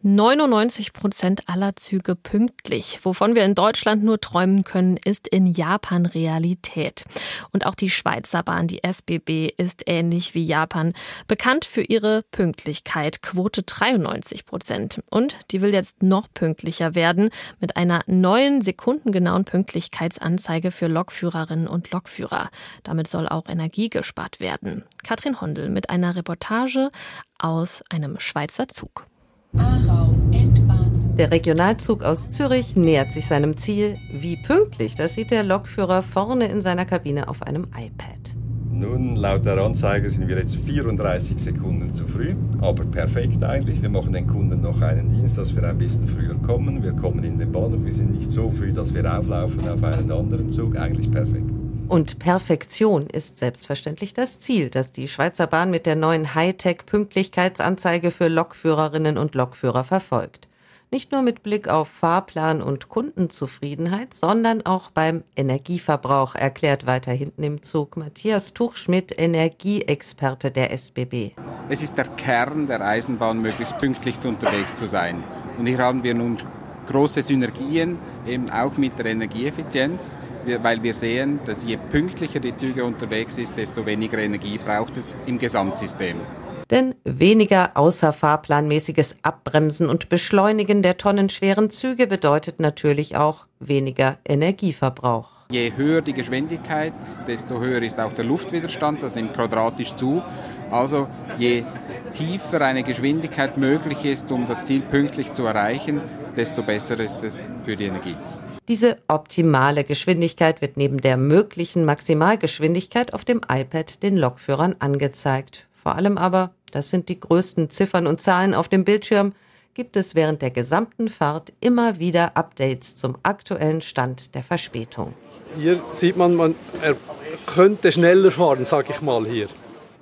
99 0.02 0.94
Prozent 0.94 1.42
aller 1.46 1.76
Züge 1.76 2.14
pünktlich. 2.14 3.00
Wovon 3.02 3.34
wir 3.34 3.44
in 3.44 3.54
Deutschland 3.54 4.02
nur 4.02 4.18
träumen 4.18 4.64
können, 4.64 4.96
ist 4.96 5.28
in 5.28 5.46
Japan 5.46 6.06
Realität. 6.06 7.04
Und 7.52 7.66
auch 7.66 7.74
die 7.74 7.90
Schweizer 7.90 8.42
Bahn, 8.42 8.66
die 8.66 8.82
SBB, 8.82 9.52
ist 9.58 9.82
ähnlich 9.84 10.34
wie 10.34 10.44
Japan 10.44 10.94
bekannt 11.28 11.66
für 11.66 11.82
ihre 11.82 12.22
Pünktlichkeit, 12.30 13.20
Quote 13.20 13.62
93 13.62 14.46
Prozent. 14.46 15.02
Und 15.10 15.36
die 15.50 15.60
will 15.60 15.74
jetzt 15.74 16.02
noch 16.02 16.28
pünktlicher 16.32 16.94
werden 16.94 17.28
mit 17.58 17.76
einer 17.76 18.02
neuen 18.06 18.62
sekundengenauen 18.62 19.44
Pünktlichkeitsanzeige 19.44 20.70
für 20.70 20.86
Lokführerinnen 20.86 21.68
und 21.68 21.90
Lokführer. 21.90 22.48
Damit 22.84 23.06
soll 23.06 23.28
auch 23.28 23.50
Energie 23.50 23.90
gespart 23.90 24.40
werden. 24.40 24.86
Katrin 25.02 25.42
Hondel 25.42 25.68
mit 25.68 25.90
einer 25.90 26.16
Reportage 26.16 26.90
aus 27.38 27.82
einem 27.90 28.18
Schweizer 28.18 28.66
Zug. 28.66 29.06
Der 29.52 31.30
Regionalzug 31.30 32.02
aus 32.02 32.30
Zürich 32.30 32.76
nähert 32.76 33.12
sich 33.12 33.26
seinem 33.26 33.56
Ziel. 33.58 33.96
Wie 34.10 34.36
pünktlich, 34.36 34.94
das 34.94 35.14
sieht 35.14 35.30
der 35.30 35.42
Lokführer 35.42 36.00
vorne 36.00 36.46
in 36.46 36.62
seiner 36.62 36.86
Kabine 36.86 37.28
auf 37.28 37.42
einem 37.42 37.64
iPad. 37.76 38.34
Nun, 38.72 39.16
laut 39.16 39.44
der 39.44 39.58
Anzeige 39.58 40.08
sind 40.08 40.28
wir 40.28 40.38
jetzt 40.38 40.56
34 40.56 41.38
Sekunden 41.38 41.92
zu 41.92 42.06
früh, 42.06 42.34
aber 42.62 42.84
perfekt 42.86 43.44
eigentlich. 43.44 43.82
Wir 43.82 43.90
machen 43.90 44.14
den 44.14 44.26
Kunden 44.26 44.62
noch 44.62 44.80
einen 44.80 45.12
Dienst, 45.12 45.36
dass 45.36 45.54
wir 45.54 45.62
ein 45.64 45.76
bisschen 45.76 46.08
früher 46.08 46.36
kommen. 46.36 46.82
Wir 46.82 46.92
kommen 46.92 47.22
in 47.22 47.38
den 47.38 47.52
Bahnhof, 47.52 47.84
wir 47.84 47.92
sind 47.92 48.12
nicht 48.12 48.32
so 48.32 48.50
früh, 48.50 48.72
dass 48.72 48.94
wir 48.94 49.04
auflaufen 49.04 49.68
auf 49.68 49.84
einen 49.84 50.10
anderen 50.10 50.50
Zug. 50.50 50.78
Eigentlich 50.78 51.10
perfekt. 51.10 51.59
Und 51.90 52.20
Perfektion 52.20 53.09
ist 53.09 53.38
selbstverständlich 53.38 54.14
das 54.14 54.38
Ziel, 54.38 54.70
das 54.70 54.92
die 54.92 55.09
Schweizer 55.09 55.48
Bahn 55.48 55.72
mit 55.72 55.87
der 55.87 55.96
neuen 55.96 56.37
Hightech-Pünktlichkeitsanzeige 56.37 58.12
für 58.12 58.29
Lokführerinnen 58.29 59.18
und 59.18 59.35
Lokführer 59.35 59.83
verfolgt. 59.83 60.46
Nicht 60.92 61.11
nur 61.11 61.22
mit 61.22 61.42
Blick 61.42 61.66
auf 61.66 61.88
Fahrplan 61.88 62.62
und 62.62 62.88
Kundenzufriedenheit, 62.88 64.14
sondern 64.14 64.64
auch 64.64 64.90
beim 64.92 65.24
Energieverbrauch, 65.35 66.37
erklärt 66.37 66.87
weiter 66.87 67.11
hinten 67.11 67.42
im 67.42 67.61
Zug 67.64 67.96
Matthias 67.96 68.55
Tuchschmidt, 68.55 69.12
Energieexperte 69.18 70.53
der 70.53 70.70
SBB. 70.70 71.33
Es 71.68 71.83
ist 71.83 71.98
der 71.98 72.07
Kern 72.07 72.68
der 72.68 72.83
Eisenbahn, 72.83 73.42
möglichst 73.42 73.79
pünktlich 73.79 74.24
unterwegs 74.24 74.76
zu 74.76 74.87
sein. 74.87 75.24
Und 75.59 75.66
hier 75.66 75.79
haben 75.79 76.05
wir 76.05 76.14
nun 76.14 76.38
große 76.90 77.22
Synergien, 77.22 77.98
eben 78.26 78.50
auch 78.50 78.76
mit 78.76 78.98
der 78.98 79.07
Energieeffizienz, 79.07 80.16
weil 80.62 80.83
wir 80.83 80.94
sehen, 80.94 81.38
dass 81.44 81.64
je 81.64 81.76
pünktlicher 81.76 82.40
die 82.40 82.55
Züge 82.57 82.85
unterwegs 82.85 83.38
ist, 83.38 83.57
desto 83.57 83.87
weniger 83.87 84.18
Energie 84.18 84.59
braucht 84.59 84.96
es 84.96 85.14
im 85.26 85.38
Gesamtsystem. 85.38 86.16
Denn 86.70 86.94
weniger 87.05 87.70
außerfahrplanmäßiges 87.74 89.16
Abbremsen 89.22 89.88
und 89.88 90.09
Beschleunigen 90.09 90.83
der 90.83 90.98
tonnenschweren 90.98 91.70
Züge 91.70 92.07
bedeutet 92.07 92.61
natürlich 92.61 93.16
auch 93.16 93.46
weniger 93.59 94.18
Energieverbrauch. 94.29 95.29
Je 95.50 95.72
höher 95.76 96.00
die 96.00 96.12
Geschwindigkeit, 96.12 96.92
desto 97.26 97.59
höher 97.59 97.83
ist 97.83 97.98
auch 97.98 98.12
der 98.12 98.24
Luftwiderstand, 98.24 99.03
das 99.03 99.16
nimmt 99.16 99.35
quadratisch 99.35 99.96
zu. 99.96 100.22
Also 100.70 101.09
je 101.38 101.64
tiefer 102.12 102.60
eine 102.60 102.82
Geschwindigkeit 102.82 103.56
möglich 103.56 104.04
ist, 104.04 104.30
um 104.32 104.46
das 104.46 104.64
Ziel 104.64 104.80
pünktlich 104.80 105.32
zu 105.32 105.44
erreichen, 105.44 106.00
desto 106.36 106.62
besser 106.62 106.98
ist 107.00 107.22
es 107.22 107.50
für 107.64 107.76
die 107.76 107.86
Energie. 107.86 108.16
Diese 108.68 108.98
optimale 109.08 109.84
Geschwindigkeit 109.84 110.60
wird 110.60 110.76
neben 110.76 111.00
der 111.00 111.16
möglichen 111.16 111.84
Maximalgeschwindigkeit 111.84 113.14
auf 113.14 113.24
dem 113.24 113.40
iPad 113.48 114.02
den 114.02 114.16
Lokführern 114.16 114.76
angezeigt. 114.78 115.66
Vor 115.74 115.96
allem 115.96 116.18
aber, 116.18 116.50
das 116.70 116.90
sind 116.90 117.08
die 117.08 117.18
größten 117.18 117.70
Ziffern 117.70 118.06
und 118.06 118.20
Zahlen 118.20 118.54
auf 118.54 118.68
dem 118.68 118.84
Bildschirm, 118.84 119.32
gibt 119.74 119.96
es 119.96 120.14
während 120.14 120.42
der 120.42 120.50
gesamten 120.50 121.08
Fahrt 121.08 121.52
immer 121.60 121.98
wieder 121.98 122.36
Updates 122.36 122.96
zum 122.96 123.16
aktuellen 123.22 123.80
Stand 123.80 124.34
der 124.34 124.42
Verspätung. 124.42 125.14
Hier 125.58 125.82
sieht 125.90 126.16
man, 126.16 126.34
man 126.36 126.54
er 126.82 126.96
könnte 127.46 127.90
schneller 127.90 128.30
fahren, 128.30 128.64
sag 128.64 128.90
ich 128.90 129.02
mal 129.02 129.24
hier. 129.26 129.48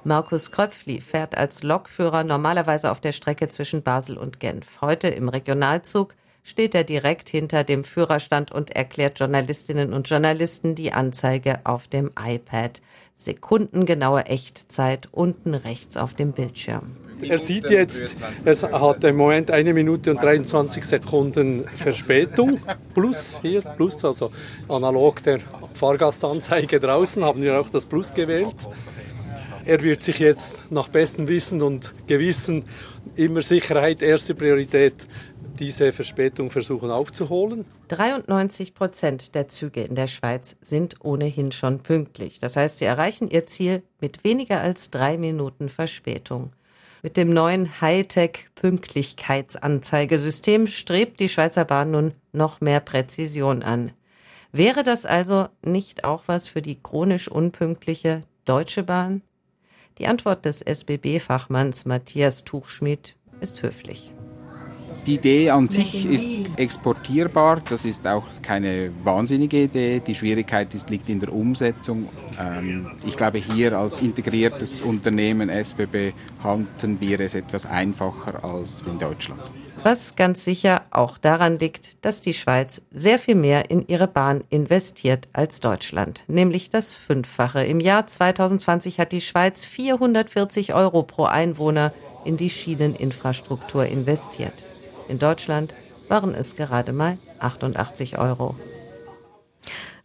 Markus 0.09 0.51
Kröpfli 0.51 1.03
fährt 1.03 1.37
als 1.37 1.63
Lokführer 1.63 2.25
normalerweise 2.25 2.91
auf 2.91 2.99
der 2.99 3.13
Strecke 3.13 3.49
zwischen 3.49 3.83
Basel 3.83 4.17
und 4.17 4.41
Genf. 4.41 4.81
Heute 4.81 5.09
im 5.09 5.29
Regionalzug 5.29 6.15
steht 6.43 6.75
er 6.75 6.85
direkt 6.85 7.29
hinter 7.29 7.63
dem 7.63 7.85
Führerstand 7.85 8.51
und 8.51 8.75
erklärt 8.75 9.19
Journalistinnen 9.19 9.93
und 9.93 10.09
Journalisten 10.09 10.75
die 10.75 10.95
Anzeige 10.95 11.61
auf 11.65 11.89
dem 11.89 12.11
iPad. 12.19 12.81
Sekundengenaue 13.17 14.25
Echtzeit 14.25 15.09
unten 15.13 15.53
rechts 15.55 15.99
auf 15.99 16.15
dem 16.15 16.33
Bildschirm. 16.33 16.97
Er 17.21 17.39
sieht 17.39 17.69
jetzt, 17.69 18.23
er 18.47 18.81
hat 18.81 19.05
im 19.05 19.17
Moment 19.17 19.51
eine 19.51 19.75
Minute 19.75 20.13
und 20.13 20.23
23 20.23 20.85
Sekunden 20.85 21.69
Verspätung. 21.69 22.59
Plus 22.95 23.41
hier, 23.43 23.61
plus, 23.61 24.03
also 24.07 24.33
analog 24.71 25.23
der 25.23 25.41
Fahrgastanzeige 25.75 26.81
draußen 26.81 27.23
haben 27.23 27.43
wir 27.43 27.61
auch 27.61 27.69
das 27.69 27.85
Plus 27.85 28.15
gewählt. 28.15 28.67
Er 29.69 29.81
wird 29.83 30.03
sich 30.03 30.19
jetzt 30.19 30.73
nach 30.73 30.89
bestem 30.89 31.29
Wissen 31.29 31.61
und 31.61 31.93
Gewissen 32.07 32.65
immer 33.17 33.43
Sicherheit 33.43 34.01
erste 34.01 34.35
Priorität 34.35 35.07
diese 35.59 35.93
Verspätung 35.93 36.51
versuchen 36.51 36.91
aufzuholen. 36.91 37.67
93 37.89 38.73
Prozent 38.73 39.35
der 39.35 39.49
Züge 39.49 39.83
in 39.83 39.95
der 39.95 40.07
Schweiz 40.07 40.57
sind 40.63 41.05
ohnehin 41.05 41.53
schon 41.53 41.81
pünktlich. 41.81 42.39
Das 42.39 42.57
heißt, 42.57 42.79
sie 42.79 42.87
erreichen 42.87 43.29
ihr 43.29 43.45
Ziel 43.45 43.83
mit 44.01 44.25
weniger 44.25 44.63
als 44.63 44.91
drei 44.91 45.19
Minuten 45.19 45.69
Verspätung. 45.69 46.55
Mit 47.03 47.19
dem 47.19 47.35
neuen 47.35 47.83
Hightech-Pünktlichkeitsanzeigesystem 47.83 50.67
strebt 50.67 51.21
die 51.21 51.29
Schweizer 51.29 51.67
Bahn 51.67 51.91
nun 51.91 52.15
noch 52.33 52.63
mehr 52.63 52.81
Präzision 52.81 53.63
an. 53.63 53.93
Wäre 54.51 54.83
das 54.83 55.05
also 55.05 55.49
nicht 55.63 56.05
auch 56.05 56.23
was 56.25 56.49
für 56.49 56.63
die 56.63 56.83
chronisch 56.83 57.29
unpünktliche 57.29 58.23
Deutsche 58.47 58.83
Bahn? 58.83 59.21
Die 59.99 60.07
Antwort 60.07 60.45
des 60.45 60.63
SBB-Fachmanns 60.63 61.85
Matthias 61.85 62.45
Tuchschmidt 62.45 63.17
ist 63.41 63.63
höflich. 63.63 64.13
Die 65.07 65.15
Idee 65.15 65.51
an 65.51 65.69
sich 65.69 66.07
ist 66.07 66.29
exportierbar, 66.57 67.63
das 67.69 67.85
ist 67.85 68.07
auch 68.07 68.27
keine 68.43 68.91
wahnsinnige 69.05 69.65
Idee. 69.65 70.01
Die 70.01 70.15
Schwierigkeit 70.15 70.75
ist, 70.75 70.91
liegt 70.91 71.09
in 71.09 71.19
der 71.19 71.33
Umsetzung. 71.33 72.09
Ähm, 72.39 72.91
ich 73.07 73.17
glaube, 73.17 73.39
hier 73.39 73.79
als 73.79 74.03
integriertes 74.03 74.83
Unternehmen 74.83 75.49
SBB 75.49 76.13
halten 76.45 77.01
wir 77.01 77.21
es 77.21 77.35
etwas 77.35 77.65
einfacher 77.67 78.45
als 78.45 78.83
in 78.83 78.99
Deutschland. 78.99 79.43
Was 79.83 80.17
ganz 80.17 80.45
sicher 80.45 80.83
auch 80.91 81.19
daran 81.19 81.59
liegt, 81.59 82.05
dass 82.05 82.21
die 82.21 82.35
Schweiz 82.35 82.83
sehr 82.91 83.19
viel 83.19 83.37
mehr 83.37 83.71
in 83.71 83.87
ihre 83.87 84.09
Bahn 84.09 84.43
investiert 84.51 85.29
als 85.33 85.61
Deutschland, 85.61 86.25
nämlich 86.27 86.69
das 86.69 86.95
Fünffache. 86.95 87.65
Im 87.65 87.81
Jahr 87.81 88.07
2020 88.07 88.99
hat 88.99 89.13
die 89.13 89.21
Schweiz 89.21 89.65
440 89.65 90.75
Euro 90.75 91.05
pro 91.05 91.25
Einwohner 91.25 91.93
in 92.25 92.37
die 92.37 92.51
Schieneninfrastruktur 92.51 93.87
investiert. 93.87 94.55
In 95.09 95.19
Deutschland 95.19 95.73
waren 96.09 96.35
es 96.35 96.57
gerade 96.57 96.93
mal 96.93 97.17
88 97.39 98.19
Euro. 98.19 98.57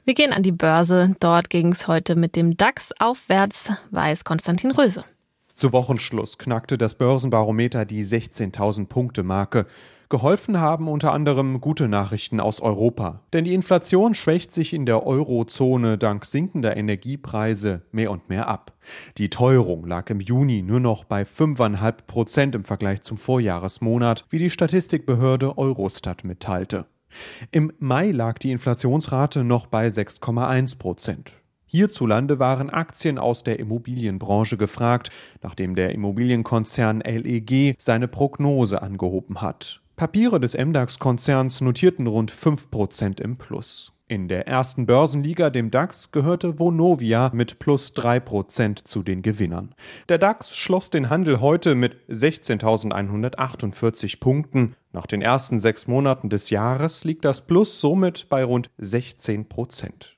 Wir 0.05 0.13
gehen 0.13 0.33
an 0.33 0.43
die 0.43 0.51
Börse. 0.51 1.15
Dort 1.19 1.49
ging 1.49 1.71
es 1.71 1.87
heute 1.87 2.15
mit 2.15 2.35
dem 2.35 2.57
DAX 2.57 2.91
aufwärts, 2.99 3.71
weiß 3.91 4.23
Konstantin 4.23 4.71
Röse. 4.71 5.03
Zu 5.63 5.71
Wochenschluss 5.71 6.37
knackte 6.37 6.77
das 6.77 6.95
Börsenbarometer 6.95 7.85
die 7.85 8.03
16.000 8.03 8.87
Punkte 8.87 9.23
Marke. 9.23 9.65
Geholfen 10.09 10.59
haben 10.59 10.89
unter 10.89 11.13
anderem 11.13 11.61
gute 11.61 11.87
Nachrichten 11.87 12.41
aus 12.41 12.59
Europa. 12.59 13.21
Denn 13.31 13.45
die 13.45 13.53
Inflation 13.53 14.13
schwächt 14.13 14.51
sich 14.51 14.73
in 14.73 14.85
der 14.85 15.07
Eurozone 15.07 15.97
dank 15.97 16.25
sinkender 16.25 16.75
Energiepreise 16.75 17.83
mehr 17.93 18.11
und 18.11 18.27
mehr 18.27 18.49
ab. 18.49 18.73
Die 19.17 19.29
Teuerung 19.29 19.87
lag 19.87 20.09
im 20.09 20.19
Juni 20.19 20.63
nur 20.63 20.81
noch 20.81 21.05
bei 21.05 21.23
5,5 21.23 21.93
Prozent 22.07 22.55
im 22.55 22.65
Vergleich 22.65 23.03
zum 23.03 23.17
Vorjahresmonat, 23.17 24.25
wie 24.31 24.39
die 24.39 24.49
Statistikbehörde 24.49 25.57
Eurostat 25.57 26.25
mitteilte. 26.25 26.87
Im 27.51 27.71
Mai 27.79 28.11
lag 28.11 28.37
die 28.37 28.51
Inflationsrate 28.51 29.45
noch 29.45 29.67
bei 29.67 29.87
6,1 29.87 30.77
Prozent. 30.77 31.31
Hierzulande 31.75 32.37
waren 32.37 32.69
Aktien 32.69 33.17
aus 33.17 33.43
der 33.43 33.57
Immobilienbranche 33.57 34.57
gefragt, 34.57 35.09
nachdem 35.41 35.73
der 35.73 35.95
Immobilienkonzern 35.95 37.01
LEG 37.01 37.73
seine 37.79 38.07
Prognose 38.07 38.83
angehoben 38.83 39.41
hat. 39.41 39.81
Papiere 39.95 40.39
des 40.39 40.55
MDAX-Konzerns 40.55 41.61
notierten 41.61 42.05
rund 42.05 42.31
5% 42.31 43.21
im 43.21 43.37
Plus. 43.37 43.91
In 44.07 44.27
der 44.27 44.47
ersten 44.47 44.85
Börsenliga, 44.85 45.49
dem 45.49 45.71
DAX, 45.71 46.11
gehörte 46.11 46.59
Vonovia 46.59 47.31
mit 47.33 47.57
plus 47.57 47.91
3% 47.95 48.85
zu 48.85 49.01
den 49.01 49.23
Gewinnern. 49.23 49.73
Der 50.09 50.19
DAX 50.19 50.55
schloss 50.55 50.91
den 50.91 51.09
Handel 51.09 51.41
heute 51.41 51.73
mit 51.73 51.95
16.148 52.07 54.19
Punkten. 54.19 54.75
Nach 54.91 55.07
den 55.07 55.23
ersten 55.23 55.57
sechs 55.57 55.87
Monaten 55.87 56.29
des 56.29 56.51
Jahres 56.51 57.03
liegt 57.03 57.25
das 57.25 57.47
Plus 57.47 57.81
somit 57.81 58.29
bei 58.29 58.43
rund 58.43 58.69
16 58.77 59.49
Prozent. 59.49 60.12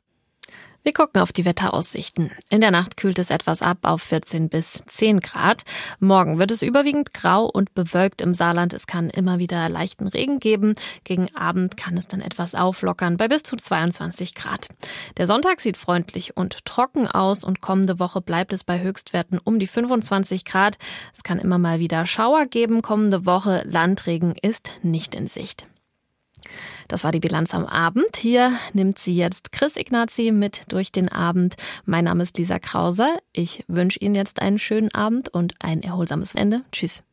Wir 0.85 0.93
gucken 0.93 1.19
auf 1.19 1.33
die 1.33 1.45
Wetteraussichten. 1.45 2.29
In 2.51 2.61
der 2.61 2.69
Nacht 2.69 2.95
kühlt 2.95 3.17
es 3.17 3.31
etwas 3.31 3.63
ab 3.63 3.79
auf 3.81 4.03
14 4.03 4.49
bis 4.49 4.83
10 4.85 5.19
Grad. 5.19 5.63
Morgen 5.99 6.37
wird 6.37 6.51
es 6.51 6.61
überwiegend 6.61 7.11
grau 7.11 7.45
und 7.45 7.73
bewölkt 7.73 8.21
im 8.21 8.35
Saarland. 8.35 8.71
Es 8.71 8.85
kann 8.85 9.09
immer 9.09 9.39
wieder 9.39 9.67
leichten 9.67 10.07
Regen 10.07 10.39
geben. 10.39 10.75
Gegen 11.03 11.35
Abend 11.35 11.75
kann 11.75 11.97
es 11.97 12.07
dann 12.07 12.21
etwas 12.21 12.53
auflockern 12.53 13.17
bei 13.17 13.27
bis 13.27 13.41
zu 13.41 13.55
22 13.55 14.35
Grad. 14.35 14.67
Der 15.17 15.25
Sonntag 15.25 15.59
sieht 15.59 15.77
freundlich 15.77 16.37
und 16.37 16.63
trocken 16.65 17.07
aus 17.07 17.43
und 17.43 17.61
kommende 17.61 17.97
Woche 17.97 18.21
bleibt 18.21 18.53
es 18.53 18.63
bei 18.63 18.79
Höchstwerten 18.79 19.39
um 19.43 19.57
die 19.57 19.65
25 19.65 20.45
Grad. 20.45 20.77
Es 21.15 21.23
kann 21.23 21.39
immer 21.39 21.57
mal 21.57 21.79
wieder 21.79 22.05
Schauer 22.05 22.45
geben. 22.45 22.83
Kommende 22.83 23.25
Woche 23.25 23.63
Landregen 23.65 24.35
ist 24.39 24.69
nicht 24.83 25.15
in 25.15 25.25
Sicht. 25.25 25.65
Das 26.87 27.03
war 27.03 27.11
die 27.11 27.19
Bilanz 27.19 27.53
am 27.53 27.65
Abend. 27.65 28.15
Hier 28.17 28.53
nimmt 28.73 28.99
sie 28.99 29.15
jetzt 29.15 29.51
Chris 29.51 29.75
Ignazi 29.75 30.31
mit 30.31 30.63
durch 30.69 30.91
den 30.91 31.09
Abend. 31.09 31.55
Mein 31.85 32.05
Name 32.05 32.23
ist 32.23 32.37
Lisa 32.37 32.59
Krauser. 32.59 33.17
Ich 33.33 33.63
wünsche 33.67 33.99
Ihnen 33.99 34.15
jetzt 34.15 34.41
einen 34.41 34.59
schönen 34.59 34.93
Abend 34.93 35.29
und 35.29 35.55
ein 35.59 35.81
erholsames 35.81 36.35
Ende. 36.35 36.61
Tschüss. 36.71 37.03